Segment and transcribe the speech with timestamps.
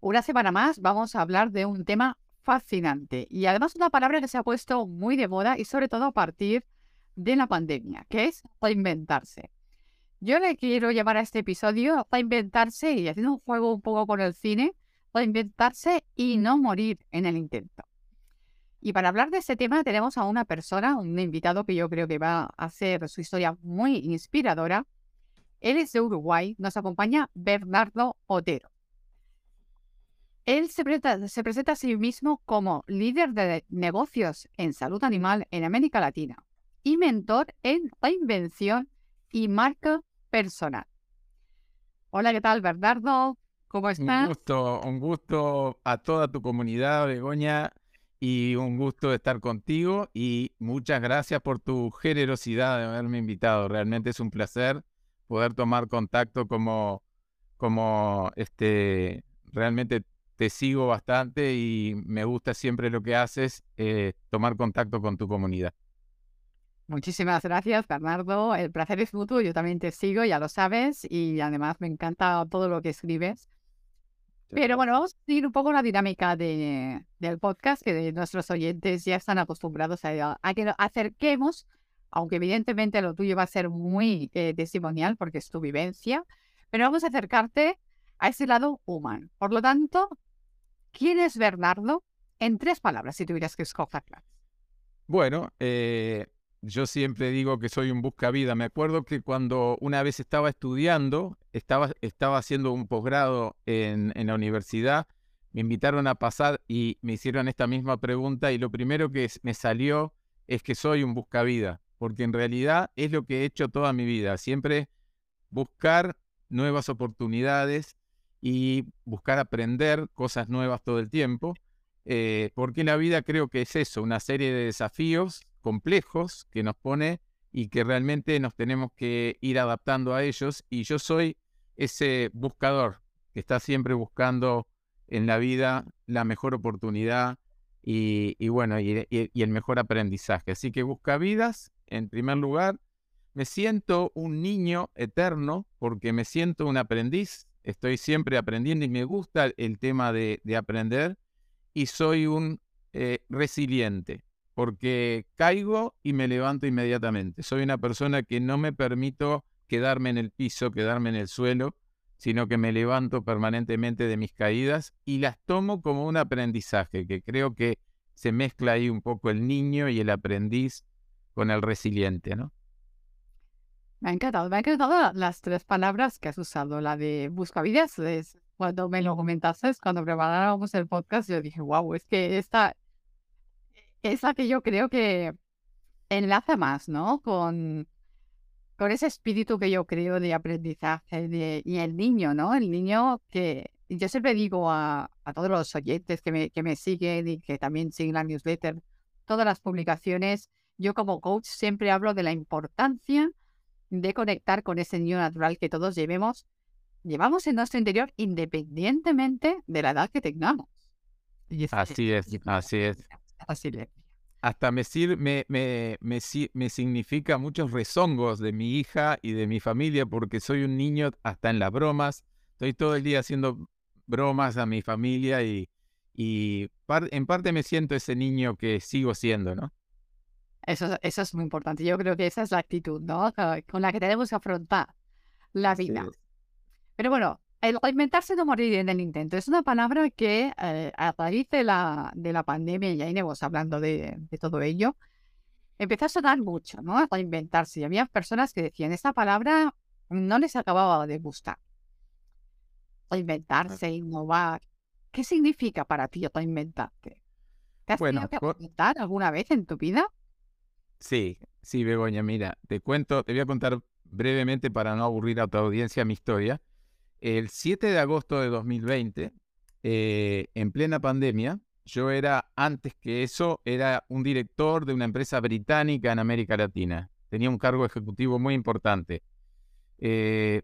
[0.00, 4.28] Una semana más vamos a hablar de un tema fascinante y además una palabra que
[4.28, 6.64] se ha puesto muy de moda y sobre todo a partir
[7.16, 9.50] de la pandemia, que es reinventarse.
[10.20, 14.20] Yo le quiero llamar a este episodio reinventarse y haciendo un juego un poco con
[14.20, 14.72] el cine,
[15.12, 17.82] reinventarse y no morir en el intento.
[18.80, 22.06] Y para hablar de este tema tenemos a una persona, un invitado que yo creo
[22.06, 24.86] que va a hacer su historia muy inspiradora.
[25.60, 28.70] Él es de Uruguay, nos acompaña Bernardo Otero.
[30.48, 36.00] Él se presenta, a sí mismo como líder de negocios en salud animal en América
[36.00, 36.42] Latina
[36.82, 38.88] y mentor en reinvención
[39.30, 40.86] y marca personal.
[42.08, 43.36] Hola, ¿qué tal, Bernardo?
[43.66, 44.22] ¿Cómo estás?
[44.22, 47.70] Un gusto, un gusto a toda tu comunidad, Begoña,
[48.18, 53.68] y un gusto estar contigo y muchas gracias por tu generosidad de haberme invitado.
[53.68, 54.82] Realmente es un placer
[55.26, 57.02] poder tomar contacto como,
[57.58, 60.04] como este, realmente
[60.38, 65.26] te sigo bastante y me gusta siempre lo que haces, eh, tomar contacto con tu
[65.26, 65.74] comunidad.
[66.86, 68.54] Muchísimas gracias, Bernardo.
[68.54, 69.40] El placer es mutuo.
[69.40, 73.50] Yo también te sigo, ya lo sabes, y además me encanta todo lo que escribes.
[74.48, 79.04] Pero bueno, vamos a seguir un poco la dinámica de, del podcast, que nuestros oyentes
[79.04, 81.66] ya están acostumbrados a, a que lo acerquemos,
[82.12, 86.24] aunque evidentemente lo tuyo va a ser muy eh, testimonial porque es tu vivencia,
[86.70, 87.78] pero vamos a acercarte
[88.18, 89.28] a ese lado humano.
[89.36, 90.08] Por lo tanto,
[90.92, 92.04] ¿Quién es Bernardo?
[92.40, 94.22] En tres palabras, si tuvieras que escogerlas.
[95.06, 96.26] Bueno, eh,
[96.60, 98.54] yo siempre digo que soy un buscavida.
[98.54, 101.92] Me acuerdo que cuando una vez estaba estudiando, estaba,
[102.36, 105.06] haciendo un posgrado en, en la universidad,
[105.52, 109.54] me invitaron a pasar y me hicieron esta misma pregunta y lo primero que me
[109.54, 110.14] salió
[110.46, 114.04] es que soy un buscavida, porque en realidad es lo que he hecho toda mi
[114.04, 114.88] vida, siempre
[115.50, 116.16] buscar
[116.48, 117.96] nuevas oportunidades,
[118.40, 121.54] y buscar aprender cosas nuevas todo el tiempo,
[122.04, 126.76] eh, porque la vida creo que es eso, una serie de desafíos complejos que nos
[126.76, 127.20] pone
[127.52, 131.36] y que realmente nos tenemos que ir adaptando a ellos y yo soy
[131.76, 133.00] ese buscador
[133.32, 134.66] que está siempre buscando
[135.08, 137.38] en la vida la mejor oportunidad
[137.82, 140.50] y, bueno, y, y, el mejor aprendizaje.
[140.50, 142.78] Así que busca vidas, en primer lugar,
[143.32, 149.04] me siento un niño eterno porque me siento un aprendiz estoy siempre aprendiendo y me
[149.04, 151.16] gusta el tema de, aprender
[151.74, 152.60] y soy un
[152.92, 154.22] eh, resiliente
[154.58, 157.44] porque caigo y me levanto inmediatamente.
[157.44, 161.76] Soy una persona que no me permito quedarme en el piso, quedarme en el suelo,
[162.16, 167.22] sino que me levanto permanentemente de mis caídas y las tomo como un aprendizaje, que
[167.22, 167.78] creo que
[168.14, 170.84] se mezcla ahí un poco el niño y el aprendiz
[171.34, 172.52] con el resiliente, ¿no?
[174.00, 177.96] Me ha encantado, me han encantado las tres palabras que has usado, la de buscavidas.
[178.56, 182.76] cuando me lo comentaste, cuando preparábamos el podcast, yo dije, wow, es que esta
[184.02, 185.34] es la que yo creo que
[186.08, 187.20] enlaza más, ¿no?
[187.22, 187.88] Con,
[188.76, 192.54] con ese espíritu que yo creo de aprendizaje de, y el niño, ¿no?
[192.54, 196.76] El niño que yo siempre digo a, a todos los oyentes que me, que me
[196.76, 198.76] siguen y que también siguen la newsletter,
[199.24, 203.30] todas las publicaciones, yo como coach siempre hablo de la importancia
[203.90, 206.46] de conectar con ese niño natural que todos llevemos,
[207.02, 210.68] llevamos en nuestro interior independientemente de la edad que tengamos.
[211.70, 213.08] así es, así es.
[213.46, 213.70] Así
[214.40, 214.82] Hasta me,
[215.16, 216.20] me, me, me,
[216.52, 221.10] me significa muchos rezongos de mi hija y de mi familia porque soy un niño
[221.22, 222.24] hasta en las bromas.
[222.52, 223.68] Estoy todo el día haciendo
[224.06, 225.68] bromas a mi familia y,
[226.12, 226.68] y
[227.10, 229.72] en parte me siento ese niño que sigo siendo, ¿no?
[230.68, 231.82] Eso, eso es muy importante.
[231.82, 233.32] Yo creo que esa es la actitud, ¿no?
[233.70, 234.94] Con la que tenemos que afrontar
[235.54, 236.06] la vida.
[236.94, 241.14] Pero bueno, el reinventarse no morir en el intento es una palabra que eh, a
[241.16, 244.94] raíz de la, de la pandemia, y ahí iremos hablando de, de, todo ello,
[245.78, 246.98] empezó a sonar mucho, ¿no?
[246.98, 247.80] A reinventarse.
[247.80, 249.74] Y había personas que decían, esta palabra
[250.10, 251.56] no les acababa de gustar.
[253.10, 254.60] Reinventarse, innovar.
[255.10, 257.22] ¿Qué significa para ti reinventarte?
[257.86, 260.06] ¿Te has tenido que reinventar alguna vez en tu vida?
[260.98, 265.46] Sí, sí, Begoña, mira, te cuento, te voy a contar brevemente para no aburrir a
[265.46, 266.60] tu audiencia mi historia.
[267.20, 269.32] El 7 de agosto de 2020,
[269.82, 275.40] eh, en plena pandemia, yo era, antes que eso, era un director de una empresa
[275.40, 277.10] británica en América Latina.
[277.28, 279.22] Tenía un cargo ejecutivo muy importante.
[279.98, 280.62] Eh,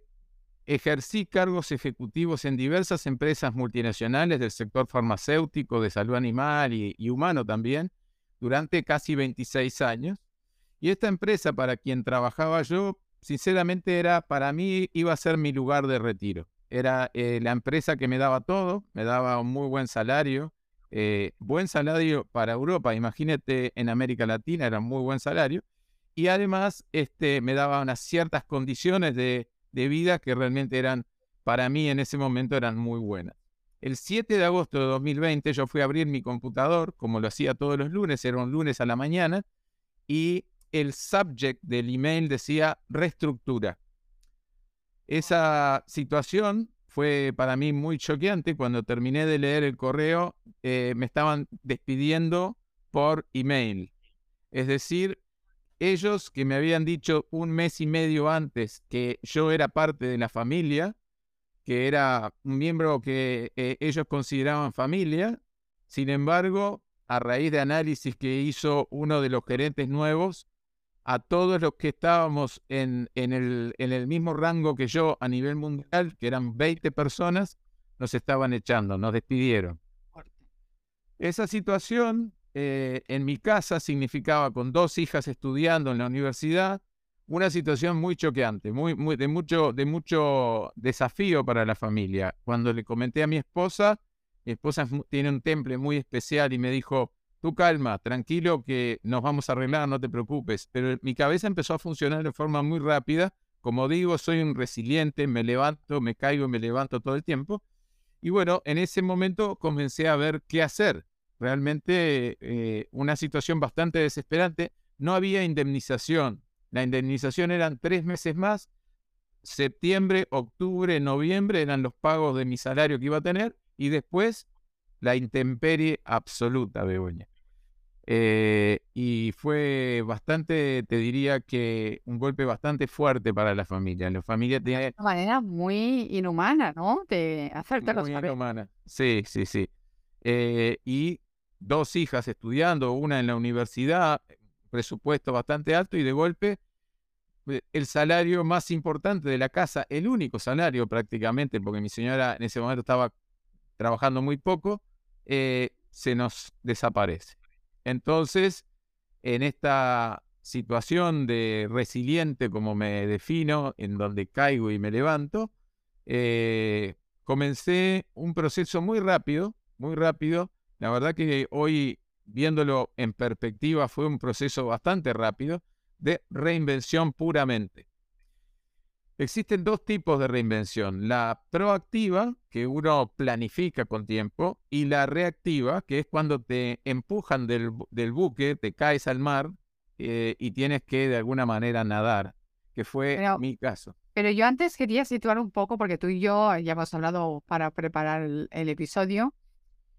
[0.67, 7.11] ejercí cargos ejecutivos en diversas empresas multinacionales del sector farmacéutico, de salud animal y, y
[7.11, 7.91] humano también,
[8.41, 10.19] durante casi 26 años.
[10.85, 15.51] Y esta empresa para quien trabajaba yo sinceramente era, para mí, iba a ser mi
[15.51, 16.47] lugar de retiro.
[16.69, 20.53] Era eh, la empresa que me daba todo, me daba un muy buen salario,
[20.91, 25.65] eh, buen salario para Europa, imagínate en América Latina era muy buen salario,
[26.15, 31.07] y además este, me daba unas ciertas condiciones de, de vida que realmente eran,
[31.45, 33.35] para mí en ese momento eran muy buenas.
[33.81, 37.55] El 7 de agosto de 2020 yo fui a abrir mi computador, como lo hacía
[37.55, 39.47] todos los lunes, era un lunes a la mañana,
[40.07, 40.45] y
[40.75, 43.79] el subject del email decía reestructura.
[45.07, 48.57] Esa situación fue para mí muy choqueante.
[48.57, 52.59] Cuando terminé de leer el correo, eh, me estaban despidiendo
[52.91, 53.93] por email.
[54.51, 55.23] Es decir,
[55.79, 60.19] ellos que me habían dicho un mes y medio antes que yo era parte de
[60.19, 60.97] la familia,
[61.63, 65.41] que era un miembro que eh, ellos consideraban familia,
[65.87, 70.49] sin embargo, a raíz de análisis que hizo uno de los gerentes nuevos,
[71.05, 75.55] a todos los que estábamos en, el, en, el, mismo rango que yo a nivel
[75.55, 77.59] mundial, que eran 20 personas,
[77.99, 79.79] nos estaban echando, nos despidieron.
[81.19, 86.81] Esa situación eh, en mi casa significaba con dos hijas estudiando en la universidad,
[87.27, 92.35] una situación muy choqueante, muy, muy, de, mucho, de mucho desafío para la familia.
[92.45, 94.01] Cuando le comenté a mi esposa,
[94.45, 97.13] mi esposa tiene un temple muy especial y me dijo,
[97.45, 100.67] tú calma, tranquilo que nos vamos a arreglar, no te preocupes.
[100.73, 103.35] Pero mi cabeza empezó a funcionar de forma muy rápida.
[103.61, 107.63] Como digo, soy un resiliente, me levanto, me caigo me levanto todo el tiempo.
[108.23, 111.05] Y bueno, en ese momento comencé a ver qué hacer.
[111.39, 114.73] Realmente eh, una situación bastante desesperante.
[114.97, 116.43] No había indemnización.
[116.71, 118.71] La indemnización eran tres meses más.
[119.43, 123.55] Septiembre, octubre, noviembre eran los pagos de mi salario que iba a tener.
[123.77, 124.47] Y después
[125.01, 127.29] la intemperie absoluta, Begoña.
[128.07, 134.11] Eh, y fue bastante, te diría que un golpe bastante fuerte para la familia.
[134.11, 134.81] La familia tenía...
[134.81, 137.05] De una manera muy inhumana, ¿no?
[137.09, 138.69] De hacerte Muy inhumana.
[138.85, 139.71] Sí, sí, sí.
[140.23, 141.21] Eh, y
[141.59, 144.21] dos hijas estudiando, una en la universidad,
[144.71, 146.59] presupuesto bastante alto y de golpe
[147.47, 152.37] eh, el salario más importante de la casa, el único salario prácticamente, porque mi señora
[152.37, 153.13] en ese momento estaba
[153.77, 154.83] trabajando muy poco,
[155.27, 157.44] se nos desaparece.
[157.85, 158.65] Entonces,
[159.23, 165.51] en esta situación de resiliente, como me defino, en donde caigo y me levanto,
[166.07, 170.51] eh, comencé un proceso muy rápido, muy rápido.
[170.79, 175.63] La verdad que hoy, viéndolo en perspectiva, fue un proceso bastante rápido
[175.99, 177.87] de reinvención puramente.
[179.17, 185.83] Existen dos tipos de reinvención, la proactiva, que uno planifica con tiempo, y la reactiva,
[185.83, 187.71] que es cuando te empujan del,
[188.11, 189.53] buque, te caes al mar
[189.99, 192.35] eh, y tienes que de alguna manera nadar,
[192.75, 193.95] que fue mi caso.
[194.15, 197.71] Pero yo antes quería situar un poco, porque tú y yo ya hemos hablado para
[197.71, 199.33] preparar el, episodio,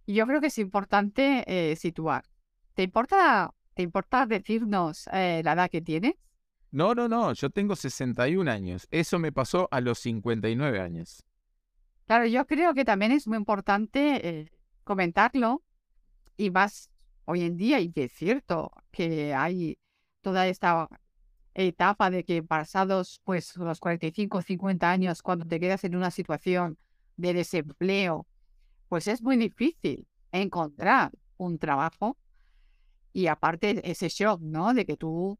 [0.05, 2.25] y yo creo que es importante eh, situar.
[2.73, 6.15] ¿Te importa, ¿Te importa decirnos eh, la edad que tienes?
[6.75, 8.85] No, no, no, yo tengo 61 años.
[8.91, 11.23] Eso me pasó a los 59 años.
[12.05, 14.51] Claro, yo creo que también es muy importante eh,
[14.83, 15.63] comentarlo
[16.35, 16.91] y más
[17.23, 19.79] hoy en día, y que es cierto que hay
[20.19, 20.89] toda esta
[21.53, 26.11] etapa de que pasados pues los 45 o 50 años, cuando te quedas en una
[26.11, 26.77] situación
[27.15, 28.27] de desempleo,
[28.89, 32.17] pues es muy difícil encontrar un trabajo
[33.13, 34.73] y aparte ese shock, ¿no?
[34.73, 35.39] De que tú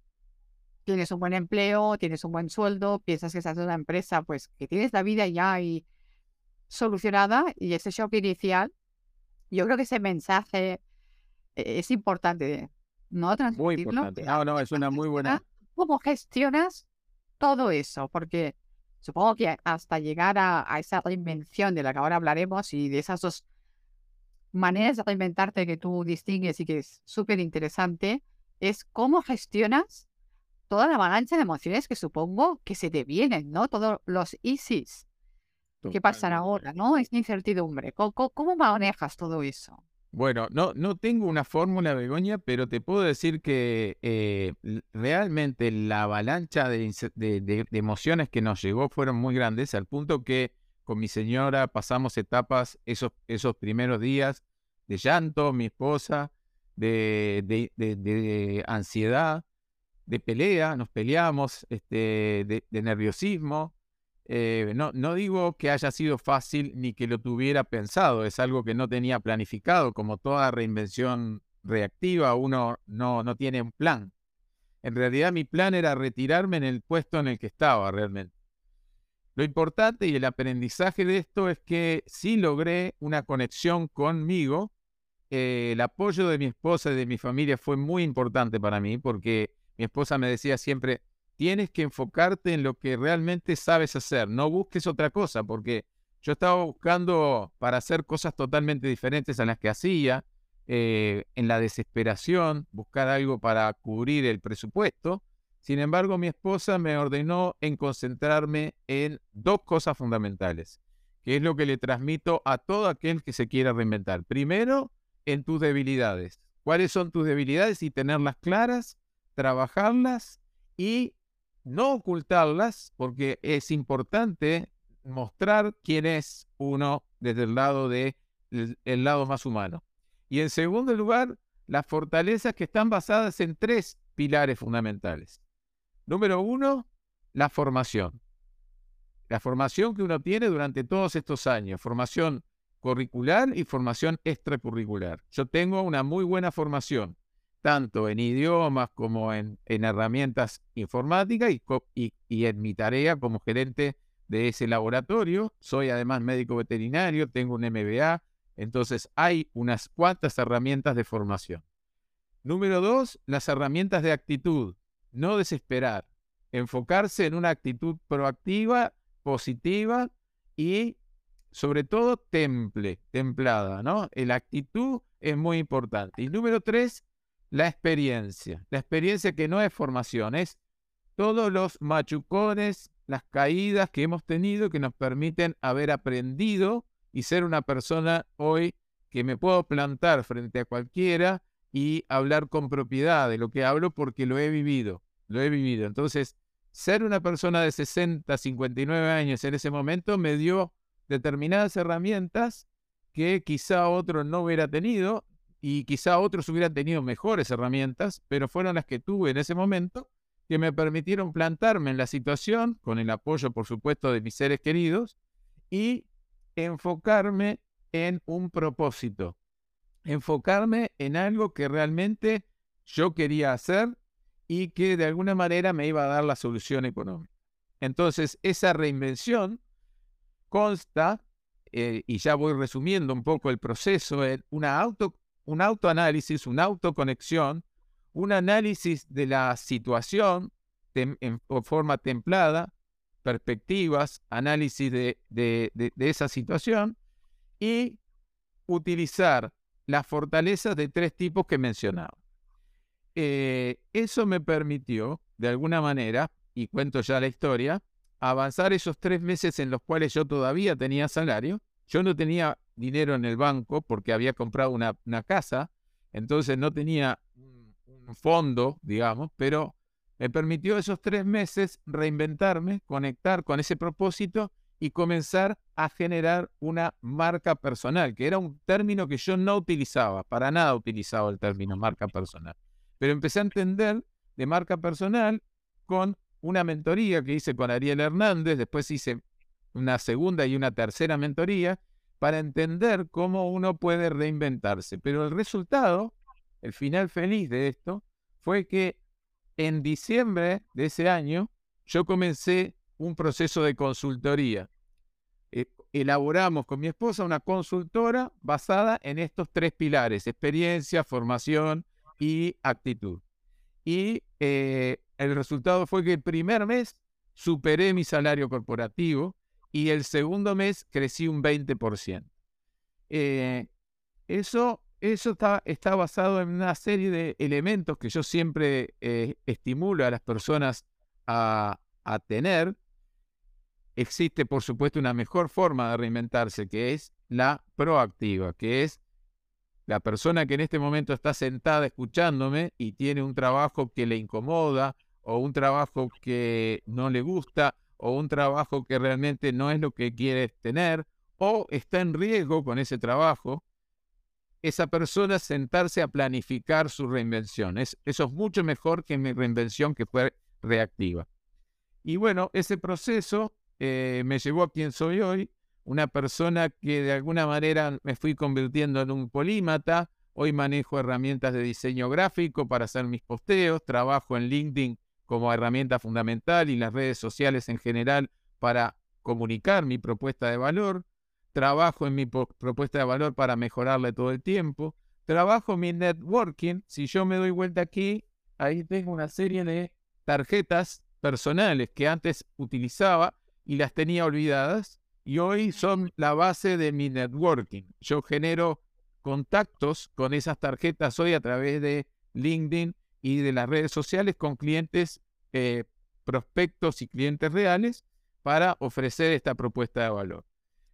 [0.86, 4.48] tienes un buen empleo, tienes un buen sueldo, piensas que estás en una empresa, pues
[4.58, 5.86] que tienes la vida ya ahí
[6.68, 8.74] solucionada y ese shock inicial,
[9.52, 10.82] yo creo que ese mensaje
[11.56, 12.70] e-, es importante,
[13.10, 13.36] ¿no?
[13.58, 14.24] Muy importante.
[14.24, 15.42] No, no, es una muy buena.
[15.74, 16.86] ¿Cómo gestionas
[17.38, 18.08] todo eso?
[18.08, 18.56] Porque
[19.02, 23.00] supongo que hasta llegar a, a esa reinvención de la que ahora hablaremos y de
[23.00, 23.44] esas dos
[24.52, 28.24] maneras de reinventarte que tú distingues y que es súper interesante,
[28.60, 30.08] es cómo gestionas
[30.68, 33.68] toda la avalancha de emociones que supongo que se te vienen, ¿no?
[33.68, 35.08] Todos los ISIS
[35.92, 36.98] que pasan ahora, ¿no?
[36.98, 37.94] Es incertidumbre.
[37.94, 39.84] ¿Cómo, manejas todo eso?
[40.12, 44.54] Bueno, no, no tengo una fórmula, Begoña, pero te puedo decir que eh,
[44.94, 50.54] realmente la avalancha de, emociones que nos llegó fueron muy grandes, al punto que
[50.84, 54.44] con mi señora pasamos etapas, esos, esos primeros días
[54.88, 56.32] de llanto, mi esposa,
[56.76, 59.44] de, de, ansiedad,
[60.06, 63.76] de pelea, nos peleamos, este, de, nerviosismo.
[64.28, 68.64] Eh, no, no digo que haya sido fácil ni que lo tuviera pensado, es algo
[68.64, 74.12] que no tenía planificado, como toda reinvención reactiva, uno no, no tiene un plan.
[74.82, 78.36] En realidad mi plan era retirarme en el puesto en el que estaba realmente.
[79.36, 84.72] Lo importante y el aprendizaje de esto es que sí logré una conexión conmigo.
[85.30, 88.98] Eh, el apoyo de mi esposa y de mi familia fue muy importante para mí
[88.98, 91.02] porque mi esposa me decía siempre,
[91.36, 95.86] tienes que enfocarte en lo que realmente sabes hacer, no busques otra cosa, porque
[96.22, 100.24] yo estaba buscando para hacer cosas totalmente diferentes a las que hacía,
[100.68, 105.22] eh, en la desesperación, buscar algo para cubrir el presupuesto,
[105.66, 110.80] sin embargo, mi esposa me ordenó en concentrarme en dos cosas fundamentales,
[111.24, 114.24] que es lo que le transmito a todo aquel que se quiera reinventar.
[114.26, 114.92] Primero,
[115.26, 116.40] en tus debilidades.
[116.62, 117.82] ¿Cuáles son tus debilidades?
[117.82, 119.00] Y tenerlas claras,
[119.36, 120.42] trabajarlas
[120.78, 121.14] y
[121.64, 124.70] no ocultarlas, porque es importante
[125.04, 128.16] mostrar quién es uno desde el lado de
[128.52, 129.84] el lado más humano.
[130.30, 131.38] Y en segundo lugar,
[131.68, 135.42] las fortalezas que están basadas en tres pilares fundamentales.
[136.06, 136.88] Número uno,
[137.34, 138.22] la formación.
[139.28, 142.44] La formación que uno tiene durante todos estos años, formación
[142.80, 145.24] curricular y formación extracurricular.
[145.32, 147.18] Yo tengo una muy buena formación,
[147.66, 151.50] tanto en idiomas como en, herramientas informáticas
[151.96, 155.52] y, y en mi tarea como gerente de ese laboratorio.
[155.62, 158.22] Soy además médico veterinario, tengo un MBA,
[158.56, 161.64] entonces hay unas cuantas herramientas de formación.
[162.44, 164.76] Número dos, las herramientas de actitud
[165.12, 166.06] no desesperar,
[166.52, 168.94] enfocarse en una actitud proactiva,
[169.24, 170.12] positiva
[170.56, 170.98] y
[171.50, 172.24] sobre todo
[173.10, 174.08] templada, ¿no?
[174.14, 176.22] La actitud es muy importante.
[176.22, 177.04] Y número tres,
[177.50, 178.66] la experiencia.
[178.70, 180.58] La experiencia que no es formación, es
[181.16, 187.44] todos los machucones, las caídas que hemos tenido que nos permiten haber aprendido y ser
[187.44, 188.76] una persona hoy
[189.10, 193.92] que me puedo plantar frente a cualquiera y hablar con propiedad de lo que hablo
[193.92, 195.86] porque lo he vivido lo he vivido.
[195.86, 196.36] Entonces,
[196.72, 200.74] ser una persona de 60, 59 años en ese momento me dio
[201.08, 202.68] determinadas herramientas
[203.14, 205.24] que quizá otro no hubiera tenido
[205.68, 210.12] y quizá otros hubieran tenido mejores herramientas, pero fueron las que tuve en ese momento
[210.48, 214.60] que me permitieron plantarme en la situación, con el apoyo, por supuesto, de mis seres
[214.60, 215.18] queridos,
[215.72, 216.06] y
[216.56, 217.62] enfocarme
[217.94, 219.38] en un propósito,
[220.04, 222.46] enfocarme en algo que realmente
[222.86, 223.98] yo quería hacer
[224.48, 227.34] y que de alguna manera me iba a dar la solución económica.
[227.80, 229.60] Entonces, esa reinvención
[230.48, 231.26] consta,
[231.72, 235.16] eh, y ya voy resumiendo un poco el proceso, en una auto,
[235.46, 237.64] un autoanálisis, una autoconexión,
[238.14, 240.52] un análisis de la situación
[240.94, 242.74] en, forma templada,
[243.22, 246.98] perspectivas, análisis de, esa situación
[247.60, 247.98] y
[248.66, 249.52] utilizar
[249.86, 252.18] las fortalezas de tres tipos que mencionaba.
[253.14, 257.84] Eh, eso me permitió, de alguna manera, y cuento ya la historia,
[258.20, 261.62] avanzar esos tres meses en los cuales yo todavía tenía salario.
[261.88, 265.72] Yo no tenía dinero en el banco porque había comprado una, casa,
[266.12, 269.76] entonces no tenía un fondo, digamos, pero
[270.18, 276.94] me permitió esos tres meses reinventarme, conectar con ese propósito y comenzar a generar una
[277.02, 281.76] marca personal, que era un término que yo no utilizaba, para nada utilizaba el término
[281.76, 282.56] marca personal.
[282.98, 284.04] Pero empecé a entender
[284.36, 285.42] de marca personal
[285.86, 289.20] con una mentoría que hice con Ariel Hernández, después hice
[289.74, 291.80] una segunda y una tercera mentoría
[292.26, 294.98] para entender cómo uno puede reinventarse.
[294.98, 296.12] Pero el resultado,
[296.64, 298.04] el final feliz de esto,
[298.42, 298.98] fue que
[299.58, 301.52] en diciembre de ese año
[301.86, 304.72] yo comencé un proceso de consultoría.
[305.52, 311.86] Eh, elaboramos con mi esposa una consultora basada en estos tres pilares, experiencia, formación
[312.18, 313.22] y actitud.
[313.84, 316.98] Y eh, el resultado fue que el primer mes
[317.36, 319.36] superé mi salario corporativo
[319.76, 322.24] y el segundo mes crecí un 20%.
[323.10, 323.68] Eh,
[324.26, 330.06] eso eso está, está, basado en una serie de elementos que yo siempre eh, estimulo
[330.06, 330.86] a las personas
[331.28, 332.78] a, a tener.
[333.98, 339.02] Existe, por supuesto, una mejor forma de reinventarse, que es la proactiva, que es
[339.88, 344.16] la persona que en este momento está sentada escuchándome y tiene un trabajo que le
[344.16, 349.80] incomoda o un trabajo que no le gusta o un trabajo que realmente no es
[349.80, 351.06] lo que quieres tener
[351.38, 353.64] o está en riesgo con ese trabajo,
[354.62, 357.78] esa persona sentarse a planificar su reinvención.
[357.78, 361.28] eso es mucho mejor que mi reinvención que fue reactiva.
[362.04, 365.52] Y bueno, ese proceso eh, me llevó a quien soy hoy,
[365.84, 370.10] una persona que de alguna manera me fui convirtiendo en un polímata.
[370.34, 376.00] Hoy manejo herramientas de diseño gráfico para hacer mis posteos, trabajo en LinkedIn como herramienta
[376.00, 378.30] fundamental y las redes sociales en general
[378.60, 381.06] para comunicar mi propuesta de valor.
[381.52, 384.96] Trabajo en mi propuesta de valor para mejorarle todo el tiempo.
[385.26, 386.82] Trabajo mi networking.
[386.86, 388.26] Si yo me doy vuelta aquí,
[388.58, 389.92] ahí tengo una serie de
[390.26, 396.92] tarjetas personales que antes utilizaba y las tenía olvidadas y hoy son la base de
[396.92, 397.84] mi networking.
[398.00, 398.82] Yo genero
[399.24, 404.56] contactos con esas tarjetas hoy a través de LinkedIn y de las redes sociales con
[404.56, 405.20] clientes,
[405.52, 405.86] eh,
[406.26, 408.06] prospectos y clientes reales
[408.44, 410.46] para ofrecer esta propuesta de valor.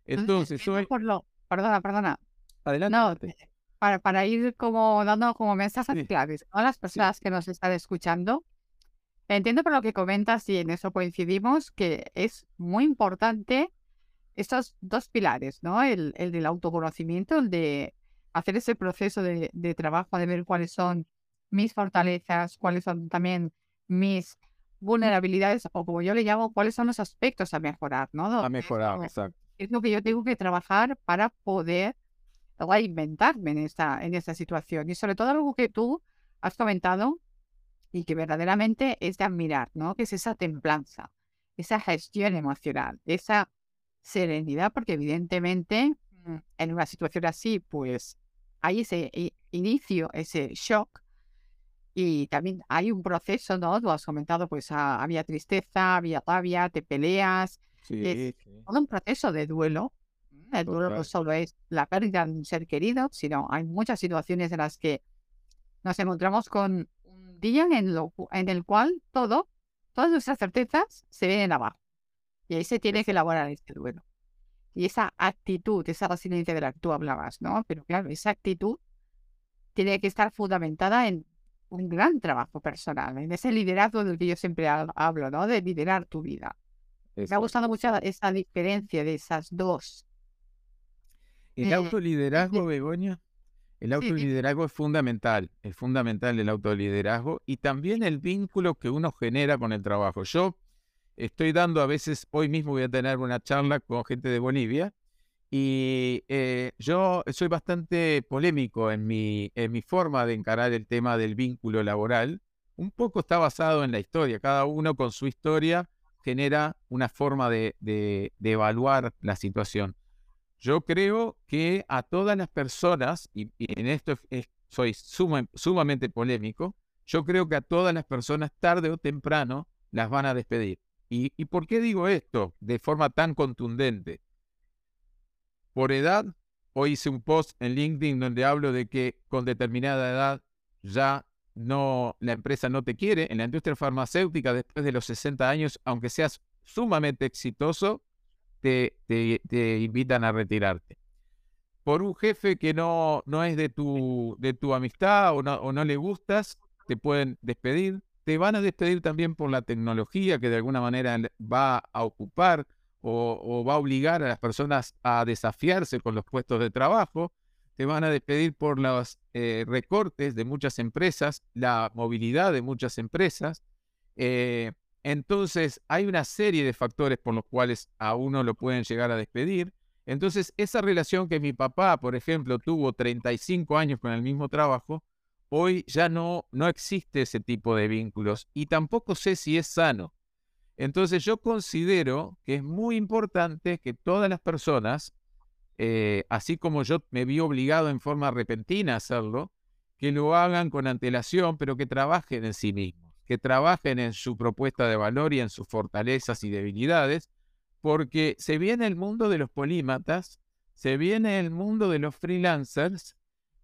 [0.06, 0.86] Entonces, hoy...
[0.86, 1.26] Por lo...
[1.50, 2.18] Perdona, perdona.
[2.64, 3.36] Adelante.
[3.38, 7.74] Eh, para, para ir como dando como mensajes claves a las personas que nos están
[7.74, 8.46] escuchando,
[9.28, 13.74] entiendo por lo que comentas y en eso coincidimos que es muy importante
[14.38, 15.84] estos dos pilares, ¿no?
[15.84, 17.94] El, el del autoconocimiento, el de
[18.32, 21.06] hacer ese proceso de, de, trabajo, de ver cuáles son
[21.52, 23.54] mis fortalezas, cuáles son también
[23.88, 24.38] mis
[24.80, 28.26] vulnerabilidades, o como yo le llamo, cuáles son los aspectos a mejorar, ¿no?
[28.26, 29.38] A mejorar, exacto.
[29.58, 31.96] Es lo que yo tengo que trabajar para poder
[32.58, 34.90] reinventarme en esta, en esta situación.
[34.90, 36.02] Y sobre todo algo que tú
[36.42, 37.20] has comentado
[37.92, 39.94] y que verdaderamente es de admirar, ¿no?
[39.94, 41.12] Que es esa templanza,
[41.58, 43.52] esa gestión emocional, esa
[44.02, 45.94] serenidad, porque evidentemente
[46.24, 48.18] mm, en una situación así, pues
[48.62, 49.12] hay ese
[49.52, 51.01] inicio, ese shock,
[51.94, 53.80] y también hay un proceso, ¿no?
[53.82, 57.60] Tú has comentado, pues ah, había tristeza, había rabia, te peleas.
[57.90, 59.94] es todo un proceso de duelo.
[60.54, 64.52] El duelo no solo es la pérdida de un ser querido, sino hay muchas situaciones
[64.52, 65.02] en las que
[65.84, 69.48] nos encontramos con un día en, lo, en el cual todo,
[69.94, 71.80] todas nuestras certezas se vienen abajo.
[72.48, 74.04] Y ahí se tiene que elaborar este duelo.
[74.74, 77.64] Y esa actitud, esa resiliencia de la que tú hablabas, ¿no?
[77.68, 78.78] Pero claro, esa actitud
[79.74, 81.26] tiene que estar fundamentada en
[81.72, 85.48] un gran trabajo personal, en ese liderazgo del que yo siempre hablo, ¿no?
[85.48, 86.56] De liderar tu vida.
[87.16, 90.06] Me ha gustado mucho esa diferencia de esas dos.
[91.56, 93.22] El eh, autoliderazgo, Begoña,
[93.80, 99.58] el autoliderazgo es fundamental, es fundamental el autoliderazgo y también el vínculo que uno genera
[99.58, 100.24] con el trabajo.
[100.24, 100.58] Yo
[101.16, 104.94] estoy dando a veces, hoy mismo voy a tener una charla con gente de Bolivia
[105.54, 111.18] y eh, yo soy bastante polémico en mi, en mi forma de encarar el tema
[111.18, 112.42] del vínculo laboral.
[112.78, 115.90] Un poco está basado en la historia, cada uno con su historia
[116.24, 119.96] genera una forma de, de, evaluar la situación.
[120.58, 124.16] Yo creo que a todas las personas, y, en esto
[124.70, 130.26] soy sumamente polémico, yo creo que a todas las personas tarde o temprano las van
[130.26, 130.80] a despedir.
[131.10, 134.22] ¿Y, por qué digo esto de forma tan contundente?
[135.74, 136.26] Por edad,
[136.74, 140.42] hoy hice un post en LinkedIn donde hablo de que con determinada edad
[140.82, 143.28] ya no, la empresa no te quiere.
[143.32, 148.02] En la industria farmacéutica, después de los 60 años, aunque seas sumamente exitoso,
[148.62, 150.98] te, te, invitan a retirarte.
[151.84, 155.74] Por un jefe que no, no es de tu, de tu amistad o no, o
[155.74, 156.58] no le gustas,
[156.88, 161.18] te pueden despedir te van a despedir también por la tecnología que de alguna manera
[161.42, 162.68] va a ocupar
[163.02, 167.34] o, va a obligar a las personas a desafiarse con los puestos de trabajo.
[167.76, 172.98] Te van a despedir por los eh, recortes de muchas empresas, la movilidad de muchas
[172.98, 173.64] empresas.
[174.16, 174.72] Eh,
[175.04, 179.16] entonces, hay una serie de factores por los cuales a uno lo pueden llegar a
[179.16, 179.74] despedir.
[180.06, 185.04] Entonces, esa relación que mi papá, por ejemplo, tuvo 35 años con el mismo trabajo,
[185.54, 190.14] Hoy ya no, no existe ese tipo de vínculos y tampoco sé si es sano.
[190.82, 195.14] Entonces yo considero que es muy importante que todas las personas,
[195.78, 199.52] eh, así como yo me vi obligado en forma repentina a hacerlo,
[199.98, 204.36] que lo hagan con antelación, pero que trabajen en sí mismos, que trabajen en su
[204.36, 207.30] propuesta de valor y en sus fortalezas y debilidades,
[207.82, 210.40] porque se viene el mundo de los polímatas,
[210.74, 213.16] se viene el mundo de los freelancers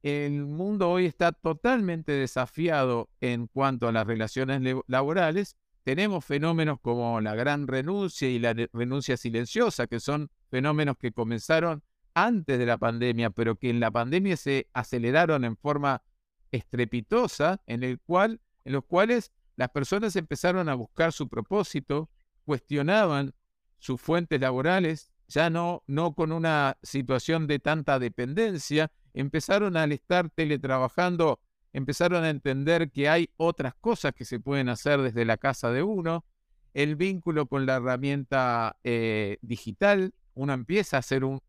[0.04, 5.58] el mundo hoy está totalmente desafiado en cuanto a las relaciones laborales.
[5.88, 11.82] Tenemos fenómenos como la gran renuncia y la renuncia silenciosa, que son fenómenos que comenzaron
[12.14, 16.04] antes de la pandemia, pero que en la pandemia se aceleraron en forma
[16.52, 22.10] estrepitosa, en, el cual, en los cuales las personas empezaron a buscar su propósito,
[22.44, 23.34] cuestionaban
[23.80, 30.30] sus fuentes laborales, ya no, no con una situación de tanta dependencia, empezaron al estar
[30.32, 31.40] teletrabajando,
[31.78, 35.84] empezaron a entender que hay otras cosas que se pueden hacer desde la casa de
[35.84, 36.26] uno,
[36.74, 41.40] el vínculo con la herramienta eh, digital, uno empieza a ser un,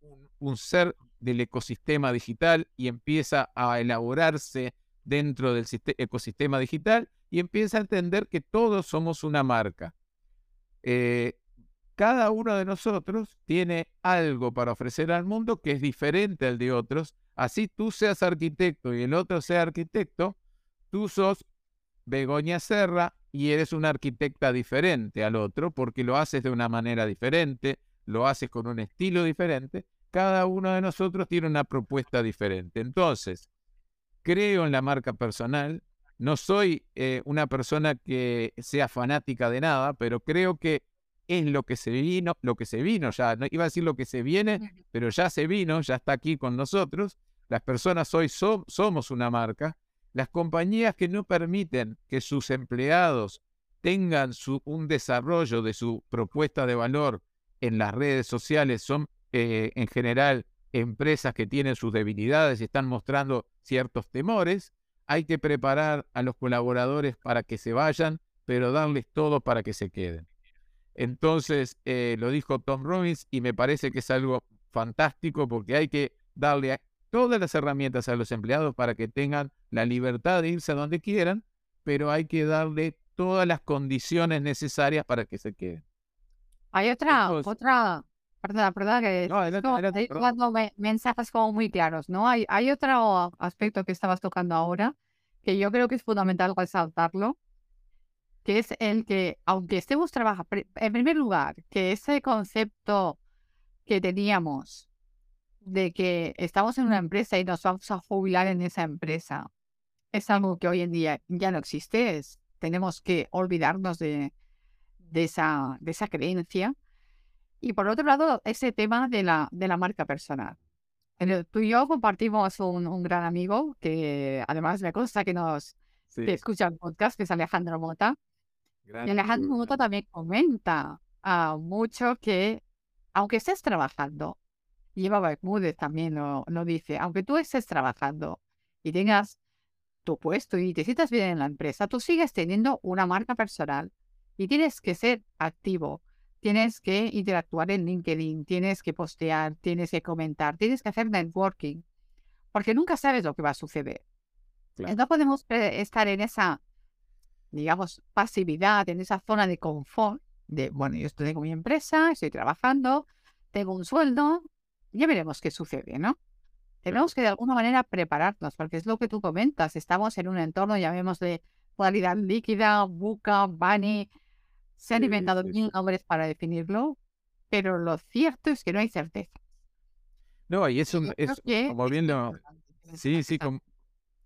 [0.56, 7.80] ser del ecosistema digital y empieza a elaborarse dentro del ecosistema digital y empieza a
[7.80, 9.94] entender que todos somos una marca.
[10.82, 11.38] Eh,
[11.94, 16.70] cada uno de nosotros tiene algo para ofrecer al mundo que es diferente al de
[16.72, 17.14] otros.
[17.38, 20.36] Así tú seas arquitecto y el otro sea arquitecto,
[20.90, 21.44] tú sos
[22.04, 27.06] Begoña Serra y eres una arquitecta diferente al otro porque lo haces de una manera
[27.06, 29.86] diferente, lo haces con un estilo diferente.
[30.10, 32.80] Cada uno de nosotros tiene una propuesta diferente.
[32.80, 33.48] Entonces,
[34.22, 35.84] creo en la marca personal.
[36.18, 40.82] No soy eh, una persona que sea fanática de nada, pero creo que
[41.28, 43.36] es lo que se vino, lo que se vino ya.
[43.36, 46.36] No iba a decir lo que se viene, pero ya se vino, ya está aquí
[46.36, 47.16] con nosotros.
[47.48, 49.76] Las personas hoy somos una marca.
[50.12, 53.42] Las compañías que no permiten que sus empleados
[53.80, 54.32] tengan
[54.64, 57.22] un desarrollo de su propuesta de valor
[57.60, 62.86] en las redes sociales son eh, en general empresas que tienen sus debilidades y están
[62.86, 64.72] mostrando ciertos temores.
[65.06, 69.72] Hay que preparar a los colaboradores para que se vayan, pero darles todo para que
[69.72, 70.26] se queden.
[70.94, 75.88] Entonces, eh, lo dijo Tom Robbins y me parece que es algo fantástico porque hay
[75.88, 76.78] que darle
[77.10, 81.00] todas las herramientas a los empleados para que tengan la libertad de irse a donde
[81.00, 81.44] quieran,
[81.84, 85.84] pero hay que darle todas las condiciones necesarias para que se queden.
[86.70, 88.04] Hay otra, otra
[88.40, 92.28] Perdona, perdona que no, mensajes como muy claros, ¿no?
[92.28, 94.94] Hay, hay otro aspecto que estabas tocando ahora
[95.42, 97.36] que yo creo que es fundamental resaltarlo,
[98.44, 103.18] que es el que, aunque estemos trabajando, en primer lugar, que ese concepto
[103.84, 104.87] que teníamos
[105.72, 109.50] de que estamos en una empresa y nos vamos a jubilar en esa empresa,
[110.12, 114.32] es algo que hoy en día ya no existe, es, tenemos que olvidarnos de,
[114.98, 116.74] de, esa, de esa creencia
[117.60, 120.56] y por otro lado, ese tema de la, de la marca personal.
[121.50, 125.76] Tú y yo compartimos un, un gran amigo que además me consta que nos
[126.16, 128.14] escucha el podcast, que es Alejandro Mota.
[128.84, 132.62] y Alejandro Mota también comenta ah, mucho que
[133.12, 134.38] aunque estés trabajando,
[134.98, 138.40] y Eva Bermúdez también lo, lo dice, aunque tú estés trabajando
[138.82, 139.38] y tengas
[140.04, 143.92] tu puesto y te sientas bien en la empresa, tú sigues teniendo una marca personal
[144.36, 146.02] y tienes que ser activo
[146.40, 151.82] Tienes que interactuar en LinkedIn, tienes que postear, tienes que comentar, tienes que hacer networking,
[152.52, 154.04] porque nunca sabes lo que va a suceder.
[154.76, 156.62] No podemos estar en esa,
[157.50, 162.30] digamos, pasividad, en esa zona de confort, de, bueno, yo estoy con mi empresa, estoy
[162.30, 163.06] trabajando,
[163.50, 164.42] tengo un sueldo,
[164.92, 166.18] ya veremos qué sucede, ¿no?
[166.82, 170.38] Tenemos que de alguna manera prepararnos, porque es lo que tú comentas, estamos en un
[170.38, 171.42] entorno, de
[171.76, 174.08] modalidad líquida, buca, bunny,
[174.76, 176.96] se han inventado mil nombres para definirlo,
[177.50, 179.32] pero lo cierto es que no hay certeza.
[180.48, 182.32] No, y eso es, como bien lo,
[182.94, 183.38] sí, sí,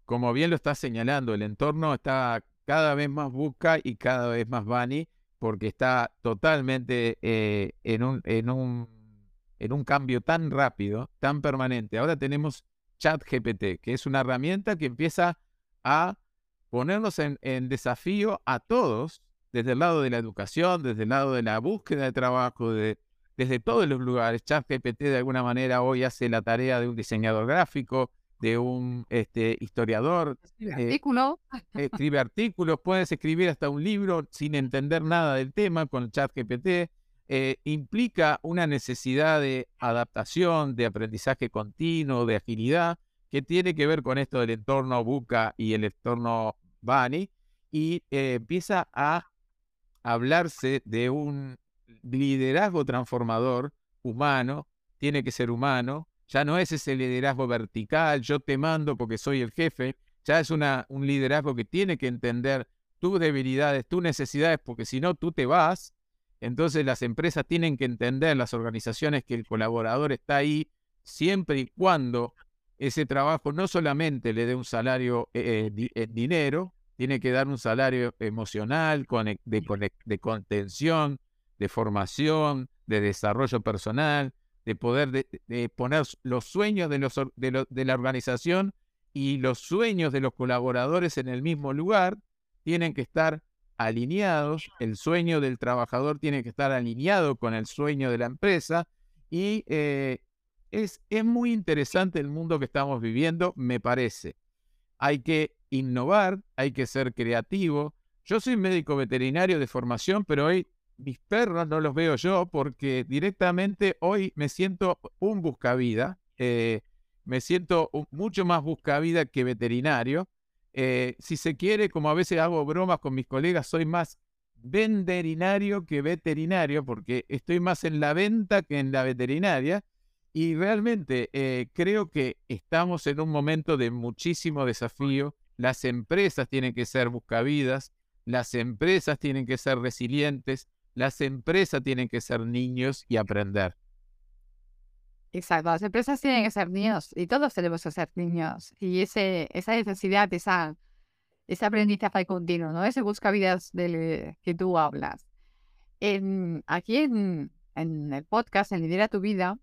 [0.04, 4.48] como, bien lo está señalando, el entorno está cada vez más busca y cada vez
[4.48, 8.88] más bunny porque está totalmente eh, en, un, en, un,
[9.62, 11.98] en un cambio tan rápido, tan permanente.
[11.98, 12.64] Ahora tenemos
[12.98, 15.38] ChatGPT, que es una herramienta que empieza
[15.84, 16.18] a
[16.68, 19.22] ponernos en, en desafío a todos
[19.52, 23.60] desde el lado de la educación, desde el lado de la búsqueda de trabajo, desde
[23.60, 24.42] todos los lugares.
[24.44, 29.56] ChatGPT de alguna manera hoy hace la tarea de un diseñador gráfico, de un este,
[29.60, 30.38] historiador.
[30.42, 31.34] Escribe eh, artículos.
[31.74, 36.90] escribe artículos, puedes escribir hasta un libro sin entender nada del tema con ChatGPT.
[37.28, 42.98] Eh, implica una necesidad de adaptación, de aprendizaje continuo, de agilidad,
[43.30, 47.30] que tiene que ver con esto del entorno Buca y el entorno Bani,
[47.70, 49.30] y eh, empieza a
[50.02, 51.56] hablarse de un
[52.02, 54.66] liderazgo transformador humano,
[54.98, 59.40] tiene que ser humano, ya no es ese liderazgo vertical, yo te mando porque soy
[59.40, 64.58] el jefe, ya es una, un liderazgo que tiene que entender tus debilidades, tus necesidades,
[64.62, 65.94] porque si no tú te vas,
[66.42, 70.68] entonces las empresas tienen que entender, las organizaciones, que el colaborador está ahí
[71.04, 72.34] siempre y cuando
[72.78, 77.46] ese trabajo no solamente le dé un salario eh, eh, en dinero, tiene que dar
[77.46, 79.06] un salario emocional,
[79.44, 81.20] de, contención,
[81.60, 85.26] de formación, de desarrollo personal, de poder
[85.76, 88.74] poner los sueños de, los, de, la organización
[89.12, 92.18] y los sueños de los colaboradores en el mismo lugar,
[92.64, 93.44] tienen que estar
[93.84, 98.86] alineados, el sueño del trabajador tiene que estar alineado con el sueño de la empresa
[99.30, 100.18] y eh,
[100.70, 104.36] es, es muy interesante el mundo que estamos viviendo, me parece.
[104.98, 107.94] Hay que innovar, hay que ser creativo.
[108.24, 110.66] Yo soy médico veterinario de formación, pero hoy
[110.96, 116.82] mis perros no los veo yo porque directamente hoy me siento un buscavida, eh,
[117.24, 120.28] me siento mucho más buscavida que veterinario.
[120.72, 124.18] Eh, si se quiere, como a veces hago bromas con mis colegas, soy más
[124.56, 129.84] veterinario que veterinario porque estoy más en la venta que en la veterinaria.
[130.32, 135.34] Y realmente eh, creo que estamos en un momento de muchísimo desafío.
[135.58, 137.92] Las empresas tienen que ser buscavidas,
[138.24, 143.76] las empresas tienen que ser resilientes, las empresas tienen que ser niños y aprender.
[145.32, 148.74] Exacto, las empresas tienen que ser niños y todos tenemos que ser niños.
[148.78, 150.76] Y ese, esa necesidad, esa,
[151.46, 152.84] ese aprendizaje continuo, ¿no?
[152.84, 155.26] Ese buscavidas del que tú hablas.
[156.00, 159.58] En, aquí en, en el podcast, en Lidera tu Vida,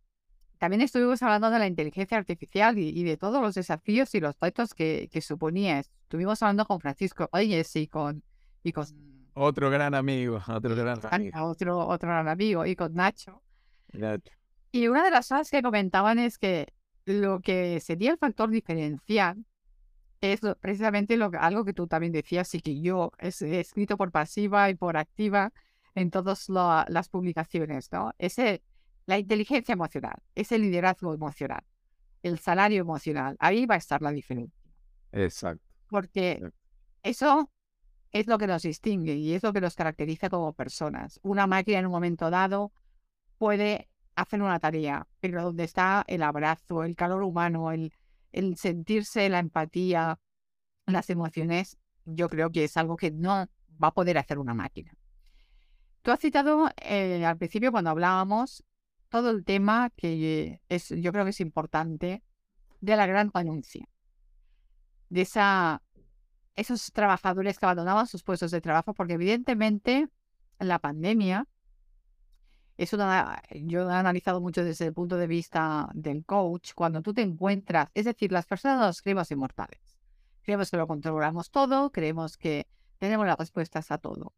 [0.57, 4.73] también estuvimos hablando de la inteligencia artificial y, de todos los desafíos y los retos
[4.73, 5.79] que, que, suponía.
[5.79, 8.23] Estuvimos hablando con Francisco Oyes y con,
[8.63, 8.85] y con
[9.41, 11.43] otro gran amigo, otro gran amigo.
[11.43, 13.41] Otro, otro gran amigo, y con Nacho.
[14.71, 16.73] Y una de las cosas que comentaban es que
[17.05, 19.45] lo que sería el factor diferencial
[20.21, 23.29] es precisamente lo, algo que tú también decías y que yo he,
[23.59, 25.51] escrito por pasiva y por activa
[25.95, 28.13] en todas las publicaciones, ¿no?
[28.17, 28.61] Ese,
[29.05, 31.63] la inteligencia emocional, ese liderazgo emocional,
[32.21, 34.59] el salario emocional, ahí va a estar la diferencia.
[35.11, 35.63] Exacto.
[35.87, 36.41] Porque
[37.01, 37.49] eso
[38.11, 41.19] es lo que nos distingue y es lo que nos caracteriza como personas.
[41.23, 42.71] Una máquina en un momento dado
[43.37, 43.89] puede
[44.21, 47.93] hacer una tarea, pero donde está el abrazo, el calor humano, el,
[48.31, 50.19] el sentirse la empatía,
[50.85, 53.47] las emociones, yo creo que es algo que no
[53.81, 54.91] va a poder hacer una máquina.
[56.01, 58.63] Tú has citado eh, al principio cuando hablábamos
[59.09, 62.23] todo el tema que es, yo creo que es importante
[62.81, 63.87] de la gran anuncia,
[65.09, 65.81] de esa
[66.59, 70.09] esos trabajadores que abandonaban sus puestos de trabajo, porque evidentemente
[70.59, 71.47] la pandemia
[72.79, 77.13] es una, yo he analizado mucho desde el punto de vista del coach, cuando tú
[77.13, 79.99] te encuentras, es decir, las personas nos creemos inmortales,
[80.43, 84.33] creemos que lo controlamos todo, creemos que tenemos las respuestas a todo,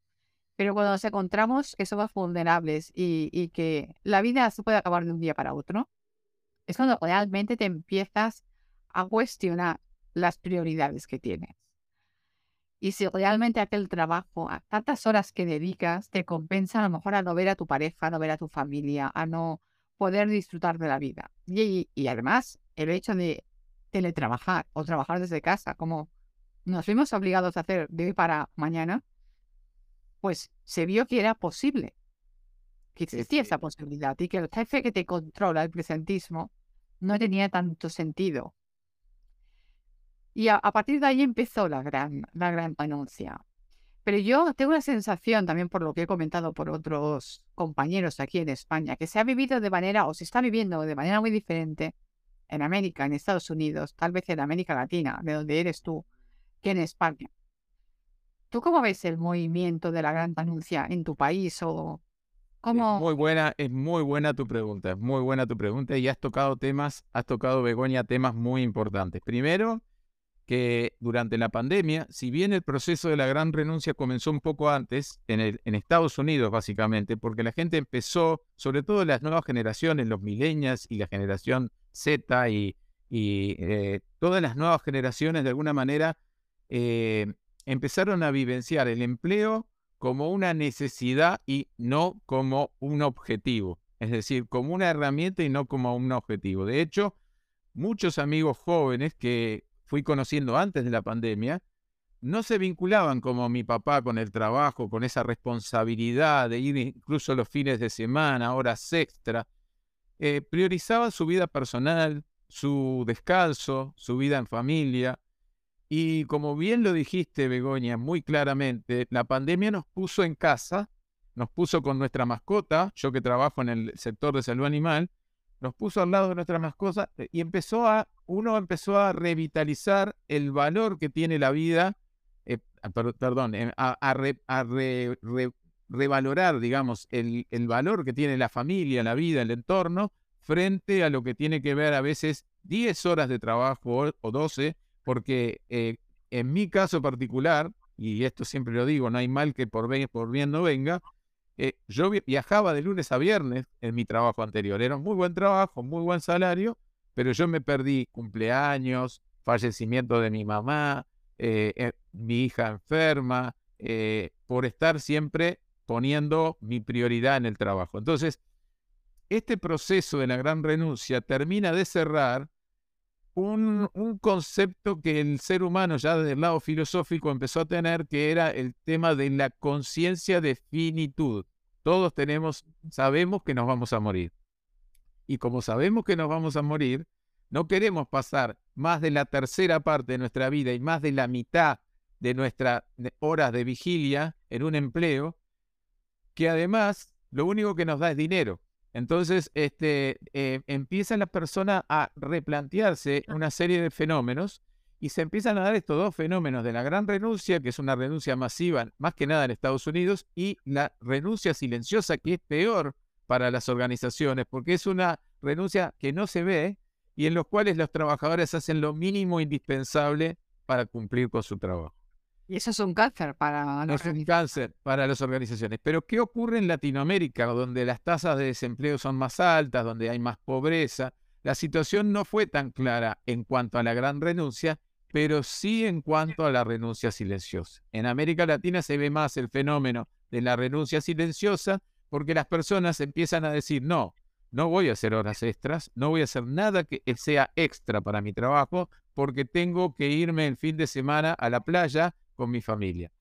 [0.55, 5.05] pero cuando nos encontramos que somos vulnerables y, y que la vida se puede acabar
[5.05, 5.87] de un día para otro,
[6.65, 8.43] es cuando realmente te empiezas
[8.89, 9.81] a cuestionar
[10.15, 11.60] las prioridades que tienes.
[12.83, 17.13] Y si realmente aquel trabajo, a tantas horas que dedicas, te compensa a lo mejor
[17.13, 19.61] a no ver a tu pareja, a no ver a tu familia, a no
[19.97, 21.29] poder disfrutar de la vida.
[21.45, 23.45] Y, además, el hecho de
[23.91, 26.09] teletrabajar o trabajar desde casa, como
[26.65, 29.03] nos vimos obligados a hacer de hoy para mañana,
[30.19, 31.93] pues se vio que era posible,
[32.95, 36.51] que existía esa posibilidad y que el jefe que te controla, el presentismo,
[36.99, 38.55] no tenía tanto sentido.
[40.33, 43.41] Y a, partir de ahí empezó la gran, la gran anuncia.
[44.03, 48.39] Pero yo tengo la sensación, también por lo que he comentado por otros compañeros aquí
[48.39, 51.29] en España, que se ha vivido de manera, o se está viviendo de manera muy
[51.29, 51.93] diferente
[52.47, 56.05] en América, en Estados Unidos, tal vez en América Latina, de donde eres tú,
[56.61, 57.29] que en España.
[58.49, 62.01] ¿Tú cómo ves el movimiento de la gran anuncia en tu país o
[62.59, 62.99] cómo?
[62.99, 66.57] muy buena, es muy buena tu pregunta, es muy buena tu pregunta y has tocado
[66.57, 69.21] temas, has tocado Begoña temas muy importantes.
[69.21, 69.81] Primero,
[70.51, 74.69] que durante la pandemia, si bien el proceso de la gran renuncia comenzó un poco
[74.69, 80.21] antes, en, Estados Unidos básicamente, porque la gente empezó, sobre todo las nuevas generaciones, los
[80.21, 82.75] millennials y la generación Z y,
[83.09, 86.17] eh, todas las nuevas generaciones de alguna manera
[86.67, 87.31] eh,
[87.65, 94.49] empezaron a vivenciar el empleo como una necesidad y no como un objetivo, es decir,
[94.49, 96.65] como una herramienta y no como un objetivo.
[96.65, 97.15] De hecho,
[97.73, 101.61] muchos amigos jóvenes que fui conociendo antes de la pandemia,
[102.21, 107.35] no se vinculaban como mi papá con el trabajo, con esa responsabilidad de ir incluso
[107.35, 109.45] los fines de semana, horas extra.
[110.17, 115.19] Eh, priorizaban su vida personal, su descanso, su vida en familia.
[115.89, 120.89] Y como bien lo dijiste, Begoña, muy claramente, la pandemia nos puso en casa,
[121.35, 125.09] nos puso con nuestra mascota, yo que trabajo en el sector de salud animal,
[125.59, 130.15] nos puso al lado de nuestras mascotas eh, y empezó a, uno empezó a revitalizar
[130.27, 131.97] el valor que tiene la vida,
[132.45, 134.13] eh, ah, perdón, eh, a,
[135.89, 141.23] revalorar, digamos, el, valor que tiene la familia, la vida, el entorno, frente a lo
[141.23, 145.61] que tiene que ver a veces 10 horas de trabajo o 12, porque
[146.29, 150.31] en mi caso particular, y esto siempre lo digo, no hay mal que por, por
[150.31, 151.01] bien no venga,
[151.57, 154.81] eh, yo viajaba de lunes a viernes en mi trabajo anterior.
[154.81, 156.77] Era un muy buen trabajo, muy buen salario,
[157.21, 161.05] pero yo me perdí cumpleaños, fallecimiento de mi mamá,
[161.37, 163.55] eh, eh, mi hija enferma,
[164.47, 167.99] por estar siempre poniendo mi prioridad en el trabajo.
[167.99, 168.39] Entonces,
[169.29, 172.49] este proceso de la gran renuncia termina de cerrar
[173.35, 178.07] un, un, concepto que el ser humano ya desde el lado filosófico empezó a tener,
[178.07, 181.45] que era el tema de la conciencia de finitud.
[181.83, 184.31] Todos tenemos, sabemos que nos vamos a morir.
[185.27, 187.07] Y como sabemos que nos vamos a morir,
[187.49, 191.27] no queremos pasar más de la tercera parte de nuestra vida y más de la
[191.27, 191.79] mitad
[192.19, 192.83] de nuestras
[193.19, 195.37] horas de vigilia en un empleo,
[196.33, 198.61] que además lo único que nos da es dinero.
[198.93, 204.61] Entonces, este, eh, empieza la persona a replantearse una serie de fenómenos
[204.99, 207.95] y se empiezan a dar estos dos fenómenos de la gran renuncia, que es una
[207.95, 212.95] renuncia masiva, más que nada en Estados Unidos, y la renuncia silenciosa, que es peor
[213.27, 216.77] para las organizaciones, porque es una renuncia que no se ve
[217.15, 221.95] y en los cuales los trabajadores hacen lo mínimo indispensable para cumplir con su trabajo.
[222.47, 225.79] Y eso es un cáncer para las Es un cáncer para las organizaciones.
[225.81, 230.19] Pero ¿qué ocurre en Latinoamérica, donde las tasas de desempleo son más altas, donde hay
[230.19, 231.13] más pobreza?
[231.43, 234.79] La situación no fue tan clara en cuanto a la gran renuncia
[235.11, 237.83] pero sí en cuanto a la renuncia silenciosa.
[237.91, 241.81] En América Latina se ve más el fenómeno de la renuncia silenciosa
[242.11, 244.13] porque las personas empiezan a decir, no,
[244.51, 248.19] no voy a hacer horas extras, no voy a hacer nada que sea extra para
[248.19, 252.59] mi trabajo porque tengo que irme el fin de semana a la playa con mi
[252.61, 253.13] familia.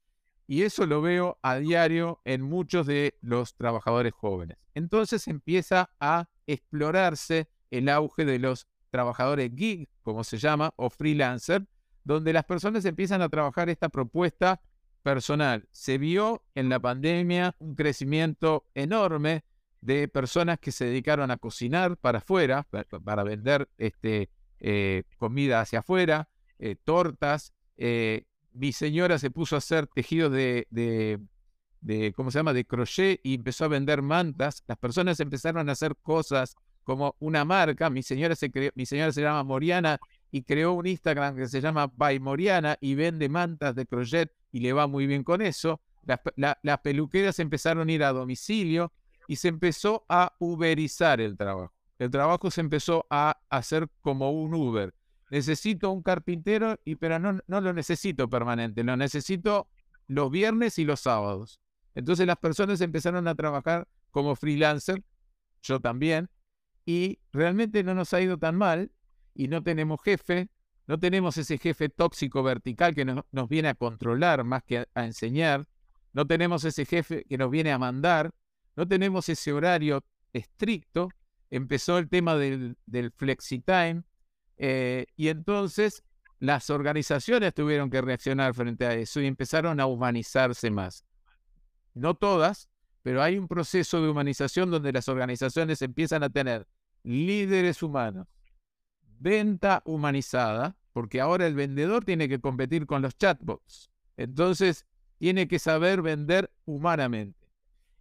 [0.48, 4.59] Y eso lo veo a diario en muchos de los trabajadores jóvenes.
[4.74, 11.64] Entonces empieza a explorarse el auge de los trabajadores gig, como se llama, o freelancer,
[12.03, 14.61] donde las personas empiezan a trabajar esta propuesta
[15.02, 15.68] personal.
[15.70, 19.44] Se vio en la pandemia un crecimiento enorme
[19.80, 22.66] de personas que se dedicaron a cocinar para afuera,
[23.04, 27.52] para, vender este, eh, comida hacia afuera, eh, tortas.
[27.76, 30.66] Eh, mi señora se puso a hacer tejidos de,
[31.80, 34.62] de, ¿cómo se llama?, de crochet y empezó a vender mantas.
[34.66, 37.88] Las personas empezaron a hacer cosas como una marca.
[37.88, 39.98] Mi señora se, mi señora se llama Moriana
[40.30, 44.60] y creó un Instagram que se llama By Moriana y vende mantas de crochet y
[44.60, 45.80] le va muy bien con eso.
[46.36, 48.92] Las, peluqueras empezaron a ir a domicilio
[49.26, 51.72] y se empezó a uberizar el trabajo.
[51.98, 54.94] El trabajo se empezó a hacer como un Uber.
[55.30, 59.68] Necesito un carpintero, y, pero no, no lo necesito permanente, lo necesito
[60.08, 61.60] los viernes y los sábados.
[61.94, 65.04] Entonces las personas empezaron a trabajar como freelancer,
[65.62, 66.28] yo también,
[66.84, 68.90] y realmente no nos ha ido tan mal
[69.34, 70.48] y no tenemos jefe,
[70.86, 75.66] no tenemos ese jefe tóxico vertical que nos, viene a controlar más que a, enseñar,
[76.12, 78.32] no tenemos ese jefe que nos viene a mandar,
[78.76, 81.10] no tenemos ese horario estricto,
[81.50, 84.02] empezó el tema del, del flexi-time
[84.56, 86.02] eh, y entonces
[86.38, 91.04] las organizaciones tuvieron que reaccionar frente a eso y empezaron a humanizarse más.
[91.94, 92.68] No todas,
[93.02, 96.66] pero hay un proceso de humanización donde las organizaciones empiezan a tener
[97.02, 98.26] líderes humanos,
[99.20, 103.90] venta humanizada, porque ahora el vendedor tiene que competir con los chatbots.
[104.16, 104.87] Entonces,
[105.18, 107.38] tiene que saber vender humanamente.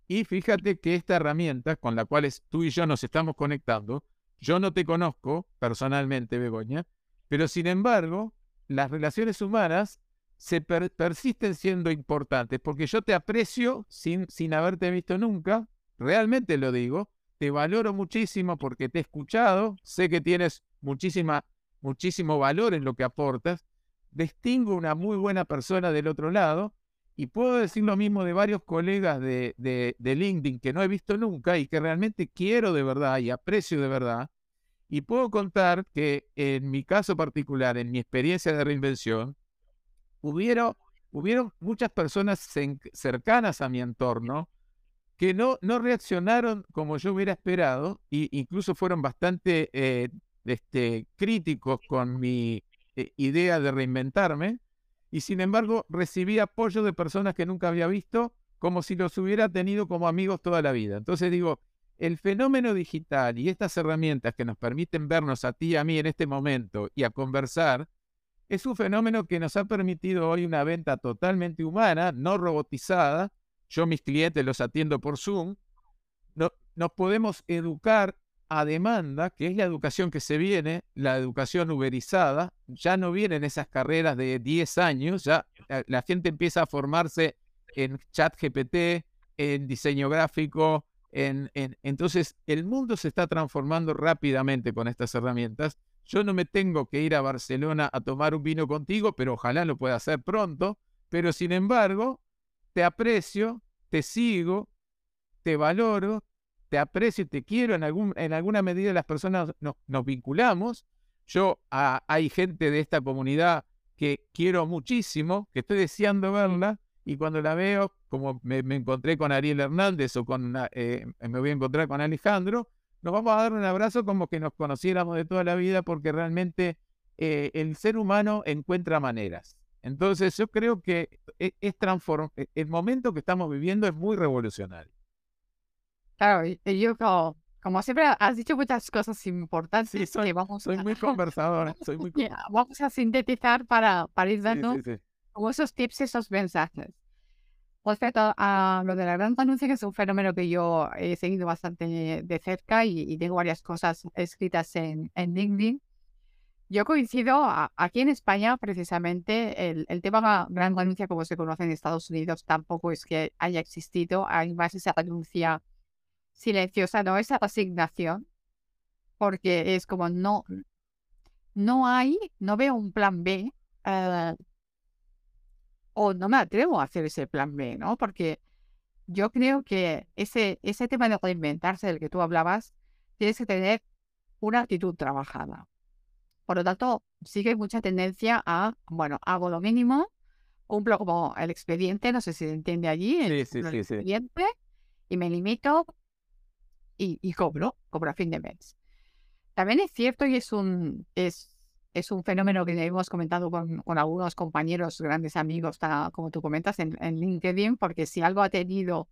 [0.07, 4.03] Y fíjate que esta herramienta con la cual tú y yo nos estamos conectando,
[4.39, 6.87] yo no te conozco personalmente, Begoña,
[7.27, 8.33] pero sin embargo,
[8.67, 9.99] las relaciones humanas
[10.37, 16.71] se persisten siendo importantes, porque yo te aprecio sin, sin haberte visto nunca, realmente lo
[16.71, 21.45] digo, te valoro muchísimo porque te he escuchado, sé que tienes muchísima,
[21.81, 23.65] muchísimo valor en lo que aportas,
[24.11, 26.73] distingo una muy buena persona del otro lado
[27.15, 31.17] y puedo decir lo mismo de varios colegas de, de, LinkedIn que no he visto
[31.17, 34.29] nunca y que realmente quiero de verdad y aprecio de verdad.
[34.87, 39.35] Y puedo contar que en mi caso particular, en mi experiencia de reinvención,
[40.21, 40.75] hubieron,
[41.11, 42.39] hubieron muchas personas
[42.93, 44.49] cercanas a mi entorno
[45.17, 50.07] que no, no reaccionaron como yo hubiera esperado e incluso fueron bastante eh,
[50.45, 52.63] este, críticos con mi
[52.95, 54.59] eh, idea de reinventarme
[55.11, 59.49] y sin embargo recibí apoyo de personas que nunca había visto como si los hubiera
[59.49, 60.97] tenido como amigos toda la vida.
[60.97, 61.61] Entonces digo,
[61.97, 65.99] el fenómeno digital y estas herramientas que nos permiten vernos a ti y a mí
[65.99, 67.87] en este momento y a conversar,
[68.47, 73.31] es un fenómeno que nos ha permitido hoy una venta totalmente humana, no robotizada,
[73.69, 75.55] yo mis clientes los atiendo por Zoom,
[76.35, 78.15] no, nos podemos educar
[78.49, 83.43] a demanda, que es la educación que se viene, la educación uberizada, ya no vienen
[83.43, 85.45] esas carreras de 10 años, ya
[85.85, 87.37] la gente empieza a formarse
[87.75, 89.05] en chat GPT,
[89.37, 95.77] en diseño gráfico, en, entonces el mundo se está transformando rápidamente con estas herramientas.
[96.05, 99.63] Yo no me tengo que ir a Barcelona a tomar un vino contigo, pero ojalá
[99.63, 100.79] lo pueda hacer pronto.
[101.07, 102.19] Pero sin embargo,
[102.73, 104.69] te aprecio, te sigo,
[105.43, 106.23] te valoro,
[106.69, 107.75] te aprecio, te quiero.
[107.75, 110.85] En, algún, en alguna medida las personas nos, nos vinculamos.
[111.27, 113.65] Yo hay gente de esta comunidad
[113.95, 119.31] que quiero muchísimo, que estoy deseando verla, y cuando la veo, como me, encontré con
[119.31, 122.69] Ariel Hernández o con, eh, me voy a encontrar con Alejandro,
[123.01, 126.11] nos vamos a dar un abrazo como que nos conociéramos de toda la vida porque
[126.11, 126.77] realmente
[127.17, 129.57] eh, el ser humano encuentra maneras.
[129.81, 134.93] Entonces yo creo que e, es, e, el momento que estamos viviendo es muy revolucionario.
[136.19, 136.97] Claro, yo
[137.63, 139.91] como, siempre has dicho muchas cosas importantes.
[139.91, 141.73] Sí, soy, vamos soy muy conversador.
[141.83, 142.11] Soy muy
[142.51, 144.75] vamos a sintetizar para, para ir dando
[145.31, 146.89] como esos tips, esos mensajes.
[147.85, 151.45] Respecto a lo de la gran renuncia, que es un fenómeno que yo he seguido
[151.45, 155.81] bastante de cerca y, tengo varias cosas escritas en, en LinkedIn.
[156.67, 157.41] Yo coincido
[157.77, 162.43] aquí en España, precisamente, el, el tema gran renuncia, como se conoce en Estados Unidos,
[162.43, 164.27] tampoco es que haya existido.
[164.27, 165.61] Hay más esa renuncia
[166.39, 168.25] silenciosa, no esa resignación,
[169.17, 170.45] porque es como no,
[171.53, 173.53] no hay, no veo un plan B
[173.85, 174.41] uh,
[175.91, 177.97] o no me atrevo a hacer ese plan B, ¿no?
[177.97, 178.39] Porque
[179.05, 182.73] yo creo que ese, ese tema de reinventarse del que tú hablabas,
[183.17, 183.83] tienes que tener
[184.39, 185.67] una actitud trabajada.
[186.45, 190.09] Por lo tanto, sigue mucha tendencia a, bueno, hago lo mínimo,
[190.67, 193.77] cumplo como el expediente, no sé si se entiende allí, el, sí, sí, el sí,
[193.79, 194.45] expediente,
[195.09, 195.85] y me limito
[196.99, 198.75] y, y, cobro, cobro a fin de mes.
[199.55, 201.59] También es cierto y es un, es
[201.93, 205.79] es un fenómeno que hemos comentado con, algunos compañeros, grandes amigos,
[206.11, 209.09] como tú comentas, en, LinkedIn, porque si algo ha tenido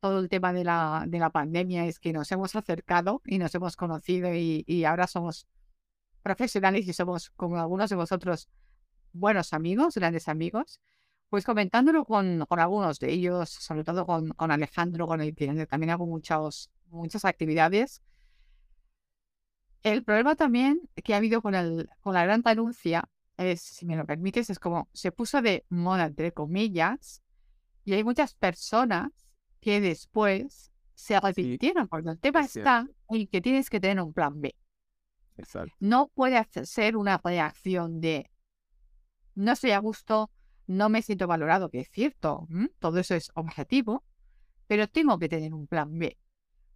[0.00, 3.54] todo el tema de la, de la pandemia es que nos hemos acercado y nos
[3.54, 5.46] hemos conocido y, ahora somos
[6.22, 8.48] profesionales y somos, como algunos de vosotros,
[9.12, 10.80] buenos amigos, grandes amigos,
[11.30, 15.66] pues comentándolo con, con algunos de ellos, sobre todo con, con Alejandro, con el que
[15.66, 18.02] también hago muchos, muchas actividades,
[19.82, 23.96] el problema también que ha habido con, el, con la gran renuncia es, si me
[23.96, 27.22] lo permites, es como se puso de moda, entre comillas,
[27.84, 29.10] y hay muchas personas
[29.60, 34.40] que después se arrepintieron, porque el tema está en que tienes que tener un plan
[34.40, 34.54] B.
[35.38, 35.74] Exacto.
[35.80, 38.30] No puede ser una reacción de
[39.34, 40.30] no estoy a gusto,
[40.66, 42.46] no me siento valorado, que es cierto,
[42.78, 44.04] todo eso es objetivo,
[44.66, 46.18] pero tengo que tener un plan B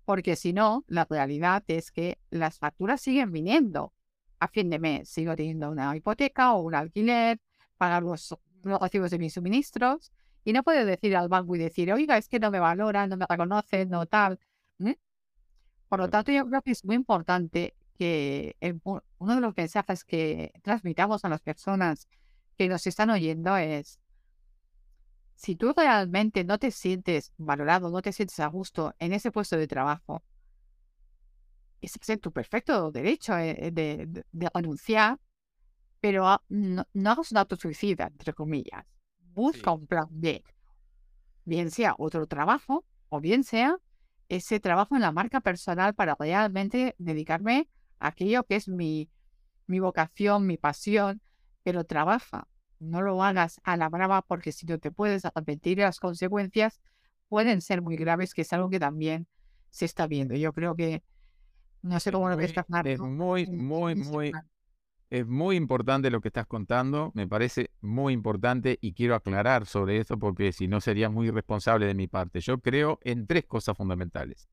[0.05, 3.93] porque si no, la realidad es que las facturas siguen viniendo
[4.39, 5.09] a fin de mes.
[5.09, 7.41] Sigo teniendo una hipoteca o un alquiler,
[7.77, 10.13] pagar los, recibos de mis suministros
[10.45, 13.17] y no puedo decir al banco y decir, oiga, es que no me valoran, no
[13.17, 14.39] me reconocen, no tal.
[15.89, 18.57] Por lo tanto, yo creo que es muy importante que
[19.19, 22.09] uno de los mensajes que transmitamos a las personas
[22.57, 24.01] que nos están oyendo es,
[25.35, 29.57] si tú realmente no te sientes valorado, no te sientes a gusto en ese puesto
[29.57, 30.23] de trabajo,
[31.81, 35.19] es en tu perfecto derecho eh, de, de, anunciar,
[36.01, 38.85] pero no, hagas un autosuicida, entre comillas.
[39.19, 40.43] Busca un plan B.
[41.45, 43.77] Bien sea otro trabajo o bien sea
[44.29, 47.69] ese trabajo en la marca personal para realmente dedicarme
[47.99, 49.11] a aquello que es mi,
[49.67, 51.21] mi vocación, mi pasión,
[51.63, 52.49] pero trabaja
[52.85, 56.81] no lo hagas a la brava porque si no te puedes arrepentir las consecuencias
[57.29, 59.27] pueden ser muy graves, que es algo que también
[59.71, 60.35] se está viendo.
[60.35, 61.03] Yo creo que,
[61.83, 62.55] no sé cómo lo ves,
[62.85, 64.33] Es muy, muy, muy,
[65.11, 69.99] es muy importante lo que estás contando, me parece muy importante y quiero aclarar sobre
[69.99, 72.41] eso porque si no sería muy irresponsable de mi parte.
[72.41, 74.49] Yo creo en tres cosas fundamentales.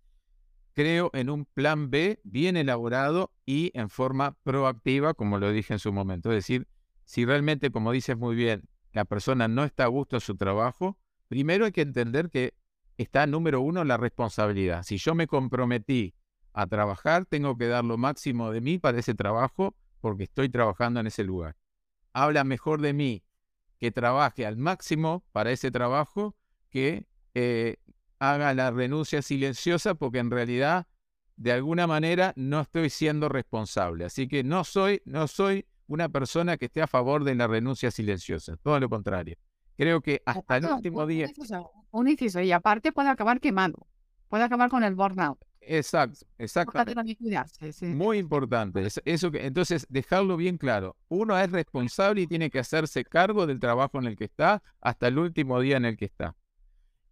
[0.74, 5.80] Creo en un plan B bien elaborado y en forma proactiva, como lo dije en
[5.80, 6.32] su momento.
[6.32, 6.68] Es decir,
[7.12, 10.98] si realmente, como dices muy bien, la persona no está a gusto en su trabajo,
[11.28, 12.54] primero hay que entender que
[12.96, 14.84] está número uno la responsabilidad.
[14.84, 16.16] Si yo me comprometí
[16.54, 21.02] a trabajar, tengo que dar lo máximo de mí para ese trabajo porque estoy trabajando
[21.02, 21.58] en ese lugar.
[22.14, 23.26] Habla mejor de mí
[23.78, 26.38] que trabaje al máximo para ese trabajo
[26.70, 27.76] que eh,
[28.20, 30.88] haga la renuncia silenciosa porque en realidad
[31.36, 34.06] de alguna manera no estoy siendo responsable.
[34.06, 37.92] Así que no soy, no soy una persona que esté a favor de la renuncia
[37.92, 39.36] silenciosa, todo lo contrario.
[39.76, 41.30] Creo que hasta el último día...
[41.92, 43.86] Un inciso, y aparte puede acabar quemando,
[44.30, 45.38] puede acabar con el burnout.
[45.60, 47.18] Exacto, exactamente.
[47.82, 48.88] Muy importante.
[49.06, 50.96] Eso que, entonces, dejarlo bien claro.
[51.10, 55.08] Uno es responsable y tiene que hacerse cargo del trabajo en el que está hasta
[55.08, 56.36] el último día en el que está.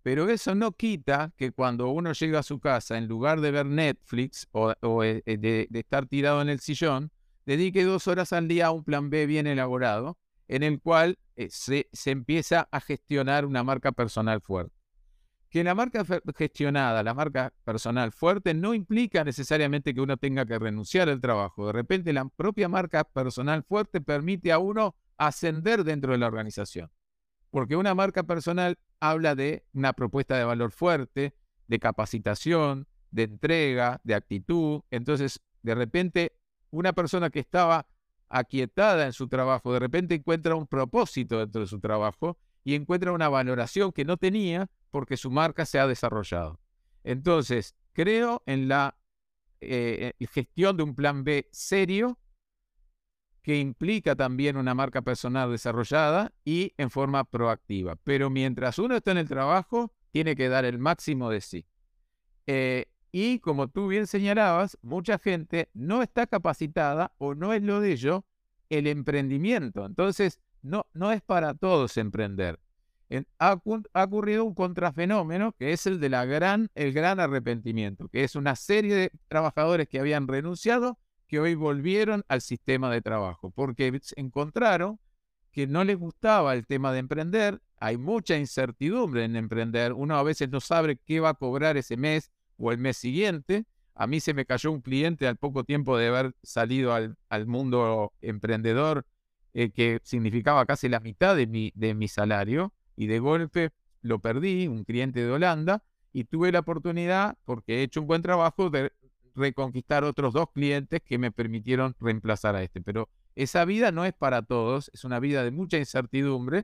[0.01, 3.65] Pero eso no quita que cuando uno llega a su casa, en lugar de ver
[3.65, 4.71] Netflix o,
[5.03, 7.11] eh, eh, de, estar tirado en el sillón,
[7.49, 11.47] dedique dos horas al día a un plan B bien elaborado, en el cual eh,
[11.49, 14.79] se, se empieza a gestionar una marca personal fuerte
[15.49, 16.05] que la marca
[16.37, 21.65] gestionada, la marca personal fuerte, no implica necesariamente que uno tenga que renunciar al trabajo.
[21.65, 26.91] De repente la propia marca personal fuerte permite a uno ascender dentro de la organización.
[27.49, 31.33] Porque una marca personal habla de una propuesta de valor fuerte,
[31.67, 34.81] de capacitación, de entrega, de actitud.
[34.91, 36.38] Entonces, de repente,
[36.71, 37.87] una persona que estaba
[38.27, 43.11] aquietada en su trabajo, de repente encuentra un propósito dentro de su trabajo y encuentra
[43.11, 46.59] una valoración que no tenía porque su marca se ha desarrollado.
[47.03, 48.97] Entonces, creo en la
[49.61, 52.19] eh, gestión de un plan B serio
[53.41, 57.95] que implica también una marca personal desarrollada y en forma proactiva.
[58.03, 61.65] Pero mientras uno está en el trabajo, tiene que dar el máximo de sí.
[62.47, 67.79] Eh, y como tú bien señalabas, mucha gente no está capacitada o no es lo
[67.79, 68.25] de ello
[68.69, 69.85] el emprendimiento.
[69.85, 72.59] Entonces, no, no es para todos emprender.
[73.39, 73.59] ha,
[73.93, 78.55] ocurrido un contrafenómeno que es el de la gran, el gran arrepentimiento, que es una
[78.55, 84.99] serie de trabajadores que habían renunciado que hoy volvieron al sistema de trabajo, porque encontraron
[85.51, 90.23] que no les gustaba el tema de emprender, hay mucha incertidumbre en emprender, uno a
[90.23, 93.65] veces no sabe qué va a cobrar ese mes o el mes siguiente.
[93.95, 98.13] A mí se me cayó un cliente al poco tiempo de haber salido al, mundo
[98.21, 99.05] emprendedor
[99.53, 104.19] eh, que significaba casi la mitad de mi, de mi salario, y de golpe lo
[104.19, 105.83] perdí, un cliente de Holanda,
[106.13, 108.91] y tuve la oportunidad, porque he hecho un buen trabajo, de
[109.35, 112.81] reconquistar otros dos clientes que me permitieron reemplazar a este.
[112.81, 116.63] Pero esa vida no es para todos, es una vida de mucha incertidumbre.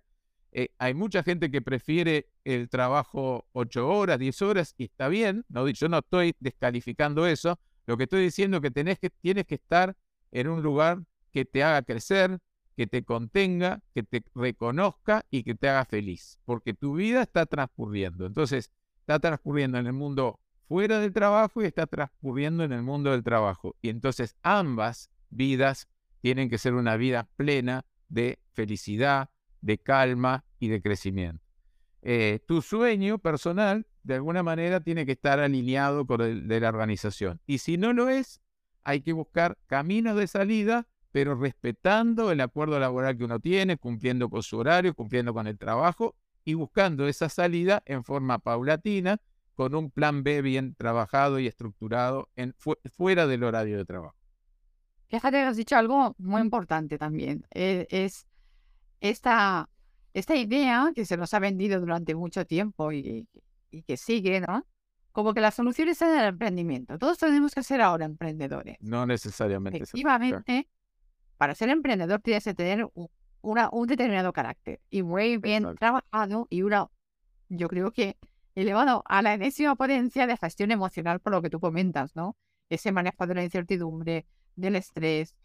[0.57, 5.43] Eh, hay mucha gente que prefiere el trabajo ocho horas, diez horas, y está bien,
[5.49, 7.59] no, yo no estoy descalificando eso.
[7.85, 9.97] Lo que estoy diciendo es que tienes que estar
[10.31, 12.39] en un lugar que te haga crecer,
[12.77, 17.45] que te contenga, que te reconozca y que te haga feliz, porque tu vida está
[17.45, 18.25] transcurriendo.
[18.25, 20.39] Entonces, está transcurriendo en el mundo
[20.69, 23.75] fuera del trabajo y está transcurriendo en el mundo del trabajo.
[23.81, 25.89] Y entonces ambas vidas
[26.21, 29.29] tienen que ser una vida plena de felicidad,
[29.65, 31.43] de calma y de crecimiento.
[32.01, 36.69] Eh, tu sueño personal, de alguna manera, tiene que estar alineado con el de la
[36.69, 37.41] organización.
[37.47, 38.41] Y si no lo es,
[38.83, 44.29] hay que buscar caminos de salida pero respetando el acuerdo laboral que uno tiene, cumpliendo
[44.29, 46.13] con su horario, cumpliendo con el trabajo
[46.43, 49.21] y buscando esa salida en forma paulatina,
[49.53, 52.53] con un plan B bien trabajado y estructurado en,
[52.91, 54.17] fuera del horario de trabajo.
[55.07, 57.47] Fíjate que has dicho algo muy importante también.
[57.49, 58.27] E, es
[59.09, 59.69] esta,
[60.13, 63.27] esta idea que se nos ha vendido durante mucho tiempo y,
[63.71, 64.65] y que sigue, ¿no?
[65.11, 66.97] Como que la solución es en el emprendimiento.
[66.97, 68.77] Todos tenemos que ser ahora emprendedores.
[68.81, 69.77] No necesariamente.
[69.77, 70.67] Efectivamente,
[71.37, 73.07] para ser emprendedor tienes que tener un,
[73.41, 76.87] una, un determinado carácter y muy bien trabajado y una,
[77.49, 78.17] yo creo que
[78.55, 82.35] elevado a la enésima potencia de gestión emocional por lo que tú comentas, ¿no?
[82.69, 84.25] Ese manejo de la incertidumbre,
[84.55, 85.35] del estrés,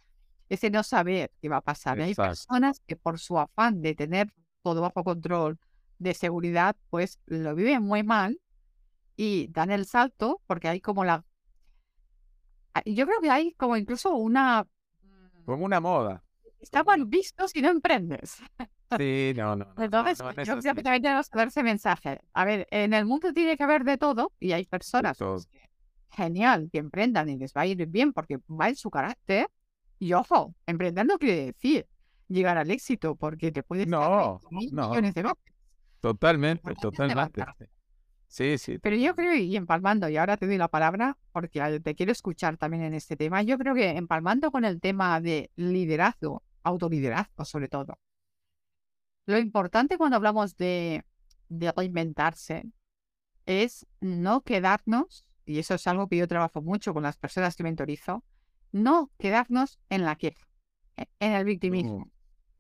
[0.51, 1.99] ese no saber qué va a pasar.
[2.01, 4.31] Hay personas que por su afán de tener
[4.63, 5.59] todo bajo control,
[5.99, 8.39] de seguridad, pues lo viven muy mal
[9.17, 11.25] y dan el salto porque hay como la...
[12.85, 14.67] Yo creo que hay como incluso una
[15.45, 16.23] como una moda.
[16.61, 18.37] Está mal visto si no emprendes.
[18.97, 19.67] Sí, no, no.
[19.79, 22.21] Entonces, yo creo que también tenemos que dar ese mensaje.
[22.33, 25.19] A ver, en el mundo tiene que haber de todo y hay personas
[26.11, 29.49] genial que emprendan y les va a ir bien porque va en su carácter.
[30.01, 31.87] Y ojo, emprender no quiere decir
[32.27, 34.41] llegar al éxito porque te puedes no,
[34.73, 34.95] no.
[36.01, 37.45] Totalmente, totalmente.
[38.27, 38.79] Sí, sí.
[38.79, 42.57] Pero yo creo, y empalmando, y ahora te doy la palabra porque te quiero escuchar
[42.57, 47.69] también en este tema, yo creo que empalmando con el tema de liderazgo, autoliderazgo sobre
[47.69, 47.99] todo,
[49.27, 51.05] lo importante cuando hablamos de,
[51.49, 52.65] de reinventarse
[53.45, 57.65] es no quedarnos, y eso es algo que yo trabajo mucho con las personas que
[57.65, 58.25] mentorizo,
[58.73, 60.47] no quedarnos en la queja,
[60.97, 62.11] e, en el victimismo.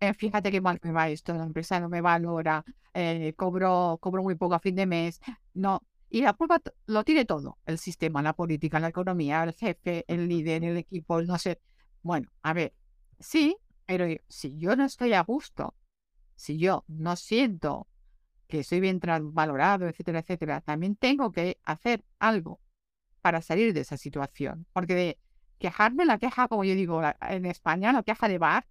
[0.00, 4.22] Eh, fíjate qué mal me va esto, la empresa no me valora, eh, cobro, cobro
[4.22, 5.20] muy poco a fin de mes,
[5.54, 5.82] no.
[6.08, 10.26] Y la culpa lo tiene todo, el sistema, la política, la economía, el jefe, el
[10.28, 11.60] líder, el equipo, no sé.
[12.02, 12.74] Bueno, a ver,
[13.18, 13.56] sí,
[13.86, 15.74] pero si yo no estoy a gusto,
[16.34, 17.86] si yo no siento
[18.48, 19.00] que soy bien
[19.32, 22.60] valorado, etcétera, etcétera, también tengo que hacer algo
[23.20, 24.66] para salir de esa situación.
[24.72, 25.18] Porque de
[25.60, 28.66] quejarme, la queja, como yo digo en España, la queja de bar,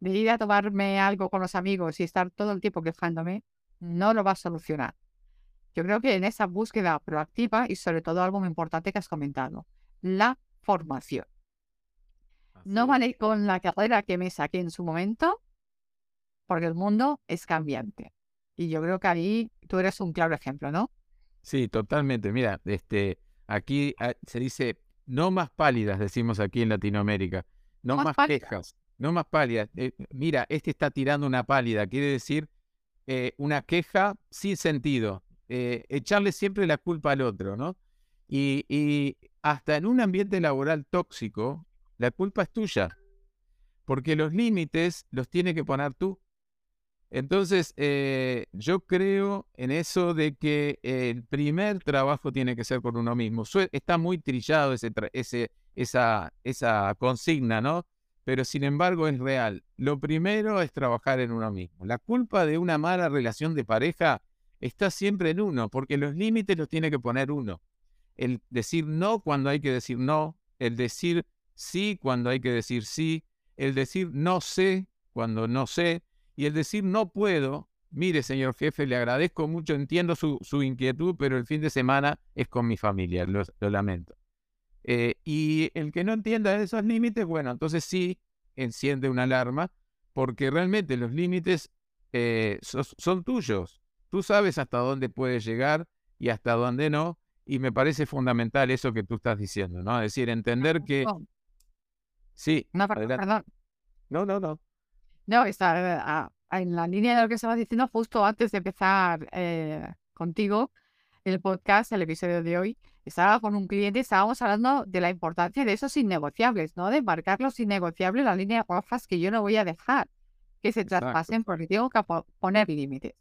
[0.00, 3.44] de ir a tomarme algo con los amigos y estar todo el tiempo quejándome,
[3.78, 4.96] no lo va a solucionar.
[5.74, 9.08] Yo creo que en esa búsqueda proactiva y sobre todo algo muy importante que has
[9.08, 9.66] comentado,
[10.00, 11.26] la formación.
[12.64, 15.42] No vale con la carrera que me saqué en su momento,
[16.46, 18.12] porque el mundo es cambiante.
[18.56, 20.90] Y yo creo que ahí tú eres un claro ejemplo, ¿no?
[21.42, 22.32] Sí, totalmente.
[22.32, 27.46] Mira, este, aquí ah, se dice no más pálidas, decimos aquí en Latinoamérica.
[27.82, 29.68] No, más, quejas, no más pálidas.
[29.76, 32.48] Eh, mira, este está tirando una pálida, quiere decir
[33.06, 37.76] eh, una queja sin sentido, eh, echarle siempre la culpa al otro, ¿no?
[38.26, 41.66] Y, y hasta en un ambiente laboral tóxico,
[41.98, 42.96] la culpa es tuya,
[43.84, 46.18] porque los límites los tiene que poner tú.
[47.14, 52.96] Entonces, eh, yo creo en eso de que el primer trabajo tiene que ser por
[52.96, 53.44] uno mismo.
[53.70, 57.86] Está muy trillado ese, esa consigna, ¿no?
[58.24, 59.62] Pero sin embargo es real.
[59.76, 61.86] Lo primero es trabajar en uno mismo.
[61.86, 64.20] La culpa de una mala relación de pareja
[64.60, 67.60] está siempre en uno, porque los límites los tiene que poner uno.
[68.16, 72.84] El decir no cuando hay que decir no, el decir sí cuando hay que decir
[72.84, 73.22] sí,
[73.56, 76.02] el decir no sé cuando no sé,
[76.36, 81.36] y el decir no puedo, mire señor jefe, le agradezco mucho, entiendo su, inquietud, pero
[81.36, 84.16] el fin de semana es con mi familia, lo, lamento.
[84.82, 88.18] Eh, y el que no entienda esos límites, bueno, entonces sí
[88.56, 89.70] enciende una alarma,
[90.12, 91.70] porque realmente los límites
[92.12, 93.80] eh, son tuyos.
[94.10, 98.92] Tú sabes hasta dónde puedes llegar y hasta dónde no, y me parece fundamental eso
[98.92, 100.00] que tú estás diciendo, ¿no?
[100.00, 101.04] Es decir, entender que...
[102.34, 102.68] Sí.
[102.72, 103.44] No, perdón.
[104.08, 104.60] No, no, no.
[105.26, 109.28] No, está eh, en la línea de lo que estabas diciendo justo antes de empezar
[109.32, 110.70] eh, contigo
[111.24, 112.78] el podcast, el episodio de hoy.
[113.04, 116.90] Estaba con un cliente, estábamos hablando de la importancia de esos innegociables, ¿no?
[116.90, 120.08] De marcar los innegociables, las líneas rojas que yo no voy a dejar
[120.62, 122.00] que se traspasen porque tengo que
[122.38, 123.12] poner límites.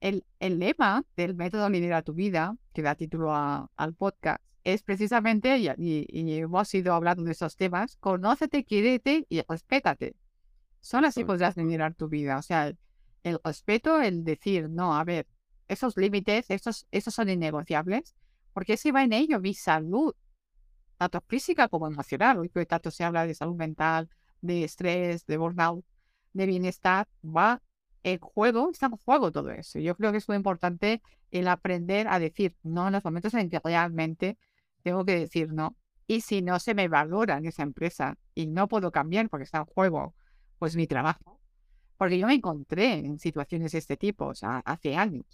[0.00, 5.58] El, el, lema del método Lidera tu vida, que da título al podcast, es precisamente,
[5.58, 10.16] y, y, hemos ido hablando de esos temas, conócete, quiérete y respétate.
[10.84, 12.36] Solo así podrás liderar tu vida.
[12.36, 12.70] O sea,
[13.22, 15.26] el, respeto, el decir, no, a ver,
[15.66, 18.14] esos límites, esos, esos son innegociables,
[18.52, 20.14] porque si va en ello mi salud,
[20.98, 22.38] tanto física como emocional.
[22.38, 24.10] Hoy que tanto se habla de salud mental,
[24.42, 25.86] de estrés, de burnout,
[26.34, 27.62] de bienestar, va
[28.02, 29.78] en juego, está en juego todo eso.
[29.78, 33.48] Yo creo que es muy importante el aprender a decir no en los momentos en
[33.48, 34.36] que realmente
[34.82, 35.78] tengo que decir no.
[36.06, 39.60] Y si no se me valora en esa empresa y no puedo cambiar porque está
[39.60, 40.14] en juego
[40.58, 41.40] pues mi trabajo.
[41.96, 45.24] Porque yo me encontré en situaciones de este tipo, o sea, hace años.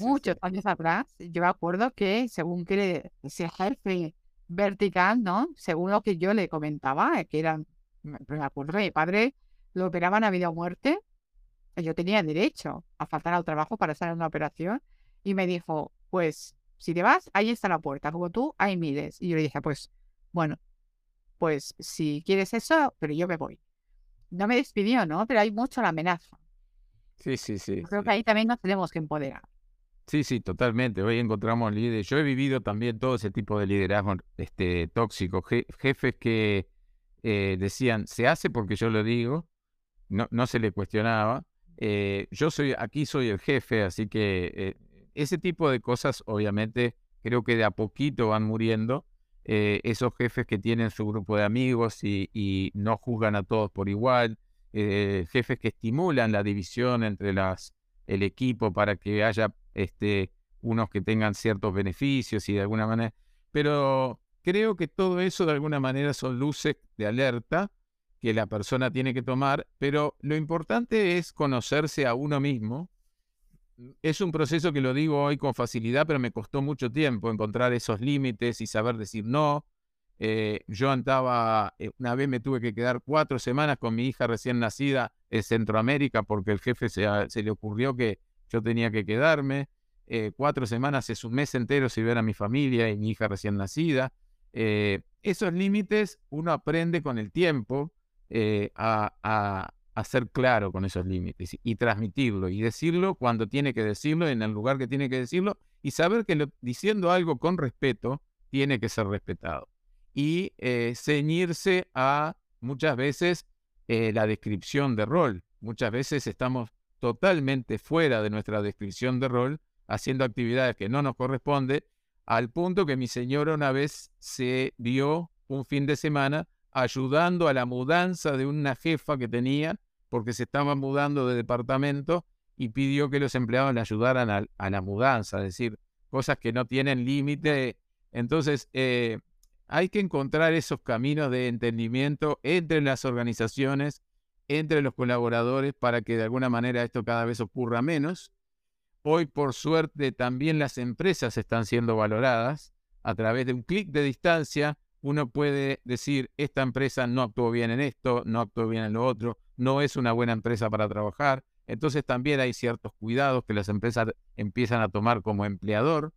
[0.00, 4.14] Muchos años atrás, yo me acuerdo que según que ese jefe
[4.46, 5.48] vertical, ¿no?
[5.56, 7.66] Según lo que yo le comentaba, que eran,
[8.02, 9.34] me acuerdo, mi padre
[9.72, 10.98] lo operaban a vida o muerte,
[11.76, 14.82] yo tenía derecho a faltar al trabajo para estar en una operación,
[15.22, 19.20] y me dijo, pues, si te vas, ahí está la puerta, como tú, ahí mires.
[19.20, 19.90] Y yo le dije, pues,
[20.32, 20.56] bueno,
[21.38, 23.58] pues si quieres eso, pero yo me voy
[24.30, 25.26] no me despidió, ¿no?
[25.26, 26.38] Pero hay mucho la amenaza.
[27.16, 27.82] Sí, sí, sí.
[27.82, 29.42] Creo que ahí también nos tenemos que empoderar.
[30.06, 31.02] Sí, sí, totalmente.
[31.02, 32.08] Hoy encontramos líderes.
[32.08, 35.42] Yo he vivido también todo ese tipo de liderazgo este, tóxico.
[35.42, 36.66] jefes que
[37.22, 39.46] eh, decían, se hace porque yo lo digo,
[40.08, 41.44] no, no se le cuestionaba.
[41.76, 44.74] Eh, yo soy, aquí soy el jefe, así que eh,
[45.14, 49.06] ese tipo de cosas, obviamente, creo que de a poquito van muriendo.
[49.44, 53.88] Eh, esos jefes que tienen su grupo de amigos y, no juzgan a todos por
[53.88, 54.38] igual,
[54.72, 57.74] eh, jefes que estimulan la división entre las,
[58.06, 60.30] el equipo para que haya este,
[60.60, 63.14] unos que tengan ciertos beneficios y de alguna manera.
[63.50, 67.72] Pero creo que todo eso de alguna manera son luces de alerta
[68.20, 72.90] que la persona tiene que tomar, pero lo importante es conocerse a uno mismo
[74.02, 77.72] es un proceso que lo digo hoy con facilidad, pero me costó mucho tiempo encontrar
[77.72, 79.64] esos límites y saber decir no.
[80.18, 84.26] Eh, yo andaba, eh, una vez me tuve que quedar cuatro semanas con mi hija
[84.26, 87.02] recién nacida en Centroamérica porque el jefe se,
[87.42, 88.18] le ocurrió que
[88.50, 89.68] yo tenía que quedarme.
[90.06, 93.28] Eh, cuatro semanas es un mes entero si ver a mi familia y mi hija
[93.28, 94.12] recién nacida.
[94.52, 97.92] esos límites uno aprende con el tiempo
[98.74, 99.72] a
[100.04, 104.50] ser claro con esos límites y transmitirlo y decirlo cuando tiene que decirlo, en el
[104.50, 109.06] lugar que tiene que decirlo y saber que diciendo algo con respeto tiene que ser
[109.06, 109.68] respetado.
[110.14, 113.46] Y eh, ceñirse a muchas veces
[113.88, 115.44] eh, la descripción de rol.
[115.60, 121.16] Muchas veces estamos totalmente fuera de nuestra descripción de rol, haciendo actividades que no nos
[121.16, 121.82] corresponden,
[122.26, 127.52] al punto que mi señora una vez se vio un fin de semana ayudando a
[127.52, 129.76] la mudanza de una jefa que tenía,
[130.08, 132.24] porque se estaba mudando de departamento
[132.56, 135.78] y pidió que los empleados le ayudaran a, la mudanza, es decir,
[136.10, 137.78] cosas que no tienen límite.
[138.12, 139.18] Entonces, eh,
[139.66, 144.02] hay que encontrar esos caminos de entendimiento entre las organizaciones,
[144.48, 148.32] entre los colaboradores, para que de alguna manera esto cada vez ocurra menos.
[149.02, 154.02] Hoy, por suerte, también las empresas están siendo valoradas a través de un clic de
[154.02, 158.92] distancia uno puede decir, esta empresa no actuó bien en esto, no actuó bien en
[158.94, 161.44] lo otro, no es una buena empresa para trabajar.
[161.66, 166.12] Entonces también hay ciertos cuidados que las empresas empiezan a tomar como empleador.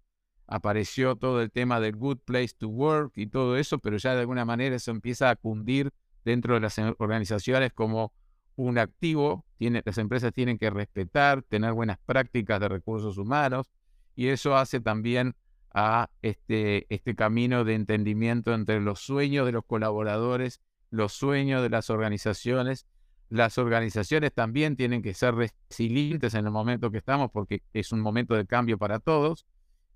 [0.47, 4.21] Apareció todo el tema del good place to work y todo eso, pero ya de
[4.21, 5.91] alguna manera eso empieza a cundir
[6.25, 8.13] dentro de las organizaciones como
[8.55, 9.45] un activo.
[9.59, 13.71] las empresas tienen que respetar, tener buenas prácticas de recursos humanos
[14.15, 15.35] y eso hace también
[15.73, 20.61] a este, este camino de entendimiento entre los sueños de los colaboradores,
[20.91, 22.85] los sueños de las organizaciones.
[23.29, 28.01] Las organizaciones también tienen que ser resilientes en el momento que estamos porque es un
[28.01, 29.47] momento de cambio para todos.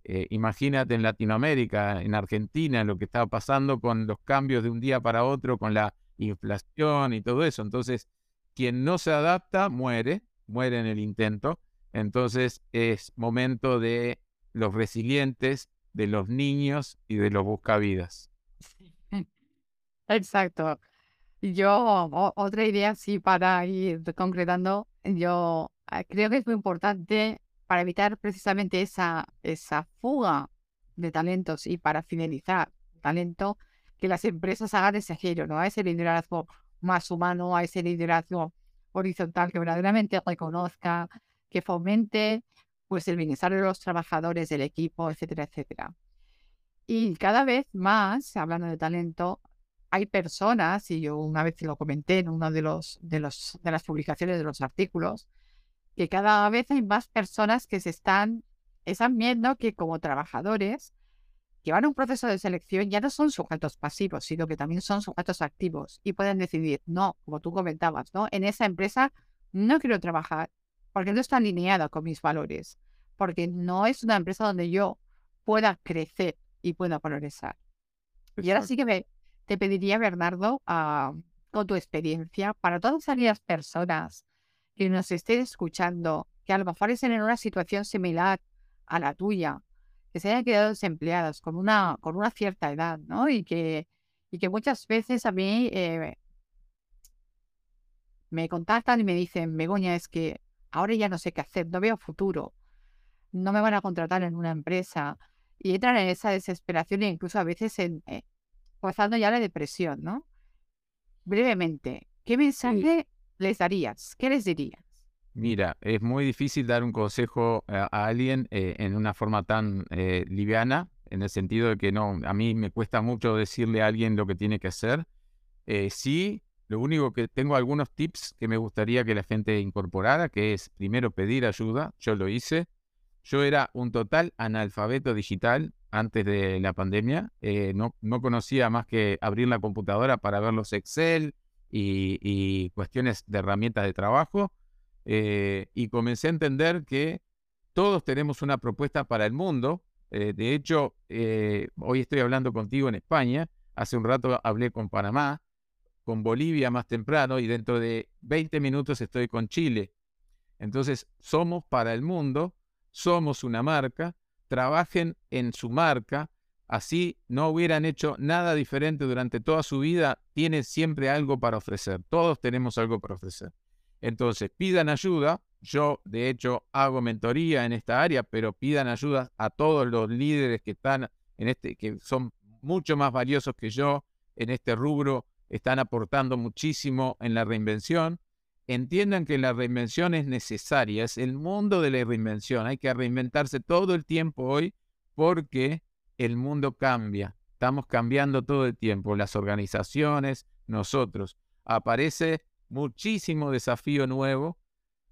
[0.03, 4.79] Eh, imagínate en Latinoamérica, en Argentina, lo que está pasando con los cambios de un
[4.79, 7.61] día para otro, con la inflación y todo eso.
[7.61, 8.07] Entonces,
[8.55, 11.59] quien no se adapta muere, muere en el intento.
[11.93, 14.17] Entonces, es momento de
[14.57, 18.29] los resilientes, de los niños y de los buscavidas.
[20.07, 20.79] Exacto.
[21.41, 27.81] Yo, otra idea, sí, para ir concretando, yo ah, creo que es muy importante para
[27.81, 30.49] evitar precisamente esa, esa fuga
[30.95, 33.57] de talentos y para finalizar talento,
[33.97, 35.59] que las empresas hagan ese giro, ¿no?
[35.59, 36.47] A ese liderazgo
[36.81, 38.53] más humano, a ese liderazgo
[38.91, 41.07] horizontal que verdaderamente reconozca,
[41.49, 42.43] que fomente
[42.87, 45.93] pues el bienestar de los trabajadores, del equipo, etcétera, etcétera.
[46.85, 49.41] Y cada vez más, hablando de talento,
[49.89, 53.71] hay personas, y yo una vez lo comenté en una de, los, de, los, de
[53.71, 55.27] las publicaciones de los artículos,
[55.95, 58.43] que cada vez hay más personas que se están,
[58.85, 60.93] están viendo que como trabajadores
[61.63, 65.01] que van un proceso de selección ya no son sujetos pasivos, sino que también son
[65.01, 68.27] sujetos activos y pueden decidir, no, como tú comentabas, ¿no?
[68.31, 69.11] En esa empresa
[69.51, 70.49] no quiero trabajar,
[70.97, 72.79] porque no está alineada con mis valores,
[73.17, 74.97] porque no es una empresa donde yo
[75.43, 77.55] pueda crecer y pueda progresar.
[78.35, 79.05] Y ahora sí que me,
[79.45, 81.13] te pediría, Bernardo, ah,
[81.51, 84.25] con tu experiencia, para todas aquellas personas
[84.75, 88.41] que nos estén escuchando, que a lo mejor estén en una situación similar
[88.87, 89.61] a la tuya,
[90.11, 93.29] que se hayan quedado desempleadas con una, con una cierta edad, ¿no?
[93.29, 93.87] Y que,
[94.31, 96.17] y que muchas veces a mí eh,
[98.31, 100.41] me contactan y me dicen, Begoña, es que
[100.77, 102.53] ahora ya no sé qué hacer, no veo futuro,
[103.31, 105.17] no me van a contratar en una empresa
[105.57, 108.21] y entran en esa desesperación e incluso a veces en, eh,
[108.79, 110.25] pasando ya la depresión, ¿no?
[111.25, 113.07] Brevemente, ¿qué mensaje
[113.39, 114.15] les darías?
[114.17, 114.83] ¿Qué les dirías?
[115.33, 120.25] Mira, es muy difícil dar un consejo a, alguien eh, en una forma tan eh,
[120.27, 124.15] liviana, en el sentido de que no, a mí me cuesta mucho decirle a alguien
[124.15, 125.05] lo que tiene que hacer.
[125.89, 130.53] sí, lo único que tengo algunos tips que me gustaría que la gente incorporara, que
[130.53, 132.67] es primero pedir ayuda, yo lo hice.
[133.23, 138.85] Yo era un total analfabeto digital antes de la pandemia, eh, no, no, conocía más
[138.85, 141.33] que abrir la computadora para ver los Excel
[141.69, 144.51] y, cuestiones de herramientas de trabajo,
[145.05, 147.21] eh, y comencé a entender que
[147.73, 149.83] todos tenemos una propuesta para el mundo.
[150.11, 150.95] Eh, de hecho,
[151.79, 155.41] hoy estoy hablando contigo en España, hace un rato hablé con Panamá,
[156.07, 159.91] con Bolivia más temprano y dentro de 20 minutos estoy con Chile.
[160.57, 162.55] Entonces, somos para el mundo,
[162.91, 164.15] somos una marca,
[164.47, 166.31] trabajen en su marca,
[166.65, 172.01] así no hubieran hecho nada diferente durante toda su vida, tienen siempre algo para ofrecer,
[172.07, 173.51] todos tenemos algo para ofrecer.
[173.99, 179.49] Entonces, pidan ayuda, yo de hecho hago mentoría en esta área, pero pidan ayuda a
[179.49, 182.31] todos los líderes que están en este, que son
[182.61, 184.05] mucho más valiosos que yo
[184.37, 188.19] en este rubro están aportando muchísimo en la reinvención.
[188.67, 192.67] Entiendan que la reinvención es necesaria, es el mundo de la reinvención.
[192.67, 194.73] Hay que reinventarse todo el tiempo hoy
[195.15, 195.83] porque
[196.17, 197.35] el mundo cambia.
[197.53, 201.37] Estamos cambiando todo el tiempo, las organizaciones, nosotros.
[201.65, 204.57] Aparece muchísimo desafío nuevo.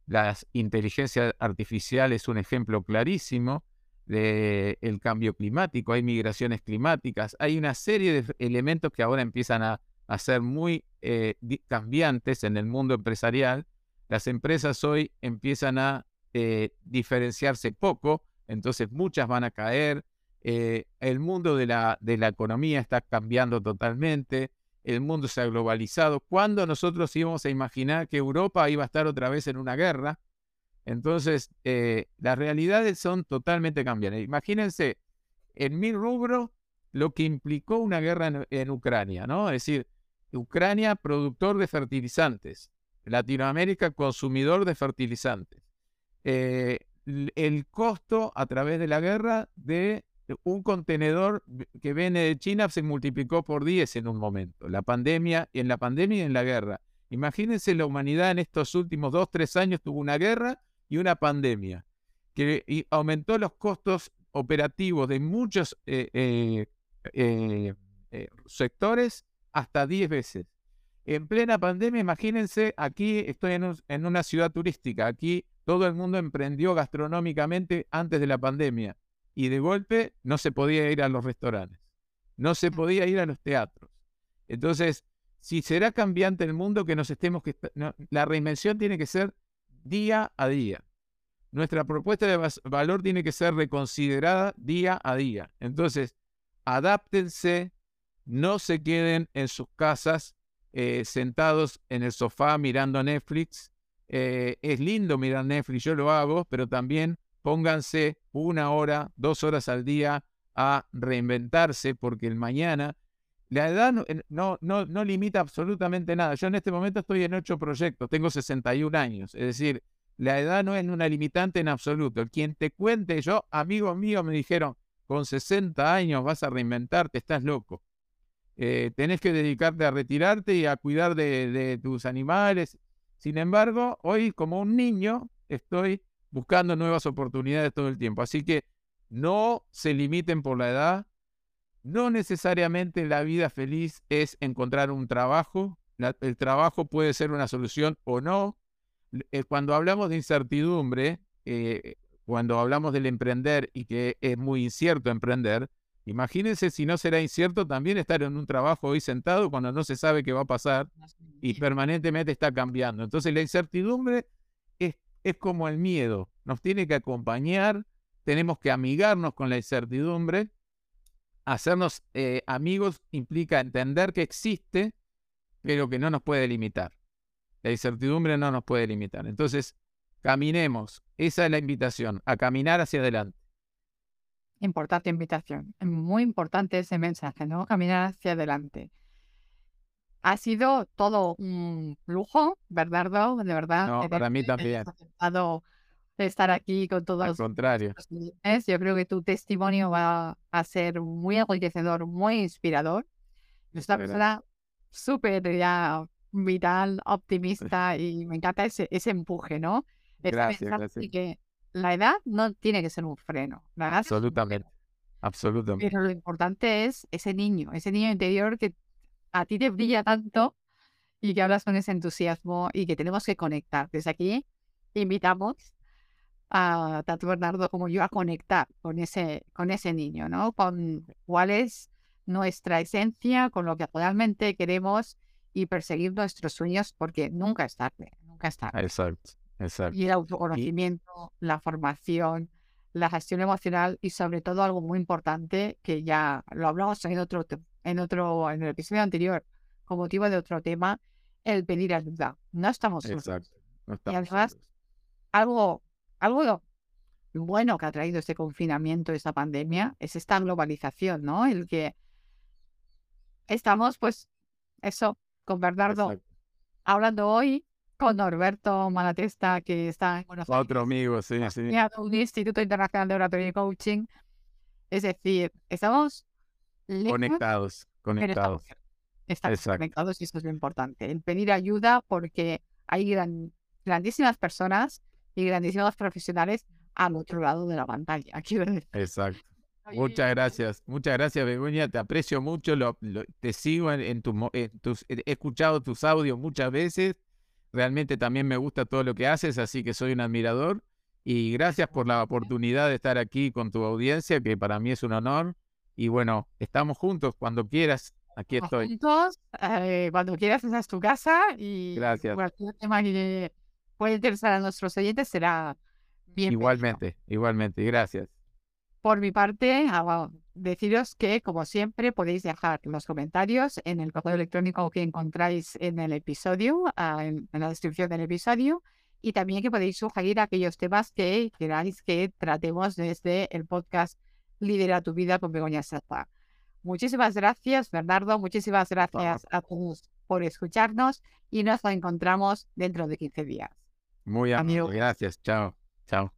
[0.06, 3.64] La inteligencia artificial es un ejemplo clarísimo
[4.06, 9.82] del cambio climático, hay migraciones climáticas, hay una serie de elementos que ahora empiezan a
[10.08, 11.36] a ser muy eh,
[11.68, 13.66] cambiantes en el mundo empresarial,
[14.08, 20.06] las empresas hoy empiezan a eh, diferenciarse poco, entonces muchas van a caer,
[20.42, 24.52] eh, el mundo de la, de la economía está cambiando totalmente,
[24.84, 26.20] el mundo se ha globalizado.
[26.20, 30.20] ¿Cuándo nosotros íbamos a imaginar que Europa iba a estar otra vez en una guerra?
[30.86, 34.24] Entonces, las realidades son totalmente cambiantes.
[34.24, 35.00] Imagínense,
[35.56, 36.52] en mi rubro,
[36.96, 39.50] lo que implicó una guerra en, Ucrania, ¿no?
[39.50, 39.86] Es decir,
[40.40, 42.72] Ucrania productor de fertilizantes,
[43.06, 45.62] Latinoamérica consumidor de fertilizantes.
[46.24, 50.04] Eh, el costo a través de la guerra de
[50.44, 51.44] un contenedor
[51.82, 54.68] que viene de China se multiplicó por 10 en un momento.
[54.68, 56.82] La pandemia, en la pandemia y en la guerra.
[57.10, 61.86] Imagínense la humanidad en estos últimos dos, tres años tuvo una guerra y una pandemia
[62.34, 66.66] que aumentó los costos operativos de muchos eh,
[67.14, 69.26] eh, sectores
[69.56, 70.46] hasta 10 veces.
[71.06, 76.18] En plena pandemia, imagínense, aquí estoy en, en una ciudad turística, aquí todo el mundo
[76.18, 78.98] emprendió gastronómicamente antes de la pandemia
[79.34, 81.80] y de golpe no se podía ir a los restaurantes,
[82.36, 83.90] no se podía ir a los teatros.
[84.48, 85.06] Entonces,
[85.40, 87.56] si será cambiante el mundo que nos estemos que
[88.10, 89.34] la reinvención tiene que ser
[89.84, 90.84] día a día.
[91.52, 95.52] Nuestra propuesta de valor tiene que ser reconsiderada día a día.
[95.60, 96.16] Entonces,
[96.66, 97.72] adáptense,
[98.26, 100.36] no se queden en sus casas
[100.74, 103.72] eh, sentados en el sofá mirando Netflix.
[104.08, 109.70] Eh, es lindo mirar Netflix, yo lo hago, pero también pónganse una hora, dos horas
[109.70, 110.24] al día
[110.56, 112.98] a reinventarse, porque el mañana,
[113.50, 116.36] la edad no, no, no, limita absolutamente nada.
[116.36, 119.84] Yo en este momento estoy en ocho proyectos, tengo 61 años, es decir,
[120.18, 122.26] la edad no es una limitante en absoluto.
[122.28, 124.76] Quien te cuente, yo, amigos míos me dijeron,
[125.08, 127.82] con 60 años vas a reinventarte, estás loco.
[128.58, 132.78] Eh, tenés que dedicarte a retirarte y a cuidar de, tus animales.
[133.18, 136.02] Sin embargo, hoy como un niño estoy
[136.32, 138.22] buscando nuevas oportunidades todo el tiempo.
[138.22, 138.64] Así que
[139.10, 141.08] no se limiten por la edad.
[141.84, 145.78] No necesariamente la vida feliz es encontrar un trabajo.
[145.98, 148.58] el trabajo puede ser una solución o no.
[149.32, 151.96] Eh, cuando hablamos de incertidumbre, eh,
[152.26, 155.70] cuando hablamos del emprender y que es muy incierto emprender,
[156.06, 159.96] imagínense si no será incierto también estar en un trabajo hoy sentado cuando no se
[159.96, 160.90] sabe qué va a pasar
[161.42, 163.04] y permanentemente está cambiando.
[163.04, 164.28] Entonces la incertidumbre
[165.26, 167.84] es como el miedo, nos tiene que acompañar,
[168.26, 170.50] tenemos que amigarnos con la incertidumbre.
[171.46, 174.94] Hacernos eh, amigos implica entender que existe,
[175.64, 176.92] pero que no nos puede limitar.
[177.64, 179.26] La incertidumbre no nos puede limitar.
[179.26, 179.76] Entonces,
[180.22, 181.02] caminemos.
[181.18, 183.45] Esa es la invitación, a caminar hacia adelante.
[184.66, 185.74] Importante invitación.
[185.80, 187.66] Muy importante ese mensaje, ¿no?
[187.66, 188.92] Caminar hacia adelante.
[190.24, 193.88] Ha sido todo un lujo, Bernardo, de verdad.
[193.88, 194.84] No, para mí también.
[196.18, 197.28] De estar aquí con todos.
[197.28, 197.94] Al contrario.
[198.68, 203.06] Yo creo que tu testimonio va a ser muy enriquecedor, muy inspirador.
[203.74, 204.42] Es una persona
[204.90, 209.86] súper ya vital, optimista y me encanta ese, ese empuje, ¿no?
[210.20, 211.06] gracias, gracias.
[211.12, 211.38] Que
[211.76, 213.62] la edad no tiene que ser un freno.
[213.78, 214.70] Absolutamente.
[215.20, 215.90] Absolutamente.
[215.90, 218.74] Pero lo importante es ese niño, ese niño interior que
[219.34, 220.56] a ti te brilla tanto
[221.20, 223.90] y que hablas con ese entusiasmo y que tenemos que conectar.
[223.92, 224.46] Desde aquí
[224.94, 225.74] invitamos
[226.50, 230.54] a tanto Bernardo como yo a conectar con ese, con ese niño, ¿no?
[230.54, 231.92] Con cuál es
[232.26, 235.18] nuestra esencia, con lo que realmente queremos
[235.52, 238.80] y perseguir nuestros sueños porque nunca es tarde, nunca es tarde.
[238.80, 239.98] Exacto, exacto.
[239.98, 242.50] Y el autoconocimiento, la formación,
[242.94, 247.46] la gestión emocional y sobre todo algo muy importante que ya lo hablamos en otro
[247.84, 249.46] en otro, en el episodio anterior,
[249.84, 251.00] con motivo de otro tema,
[251.44, 252.38] el pedir ayuda.
[252.52, 253.50] No estamos Exacto.
[254.06, 254.58] y además,
[255.32, 255.84] algo,
[256.20, 256.64] algo
[257.34, 261.46] bueno que ha traído este confinamiento, esta pandemia, es esta globalización, ¿no?
[261.46, 261.96] El que
[263.48, 264.28] estamos, pues,
[264.82, 266.20] eso, con Bernardo,
[266.86, 267.66] hablando hoy
[267.98, 271.70] con Norberto Malatesta, que está en Buenos Otro amigo, sí, sí.
[271.98, 274.06] Un Instituto Internacional de Oratorio y Coaching.
[274.90, 276.26] Es decir, estamos
[276.88, 278.64] Conectados, conectados.
[279.28, 281.10] Estamos conectados y eso es lo importante.
[281.10, 283.16] El pedir ayuda porque hay
[283.84, 285.02] grandísimas personas
[285.34, 288.32] y grandísimos profesionales al otro lado de la pantalla.
[288.94, 289.42] Exacto.
[289.94, 292.98] Muchas gracias, muchas gracias Begoña, te aprecio mucho, lo,
[293.40, 297.16] te sigo en, tus, he escuchado tus audios muchas veces,
[297.76, 300.82] realmente también me gusta todo lo que haces, así que soy un admirador
[301.24, 305.04] y gracias por la oportunidad de estar aquí con tu audiencia, que para mí es
[305.04, 305.56] un honor
[305.96, 308.14] y bueno, estamos juntos cuando quieras.
[308.38, 308.88] Aquí estoy.
[308.88, 312.36] Juntos, eh, cuando quieras, esa es tu casa y Gracias.
[312.36, 313.52] cualquier tema que
[313.98, 315.78] puede interesar a nuestros oyentes será
[316.28, 316.52] bien.
[316.52, 317.84] Igualmente, igualmente.
[317.84, 318.35] Gracias.
[319.06, 319.86] Por mi parte,
[320.56, 326.00] deciros que, como siempre, podéis dejar los comentarios en el correo electrónico que encontráis en
[326.00, 328.82] el episodio, ah, en, la descripción del episodio,
[329.22, 334.20] y también que podéis sugerir aquellos temas que queráis que tratemos desde el podcast
[334.58, 336.28] Lidera tu vida con Begoña Serpa.
[336.82, 338.40] Muchísimas gracias, Bernardo.
[338.40, 343.70] Muchísimas gracias a todos por escucharnos y nos encontramos dentro de 15 días.
[344.24, 344.96] Muy amable.
[344.98, 345.40] Gracias.
[345.44, 345.76] Chao.
[346.08, 346.35] Chao.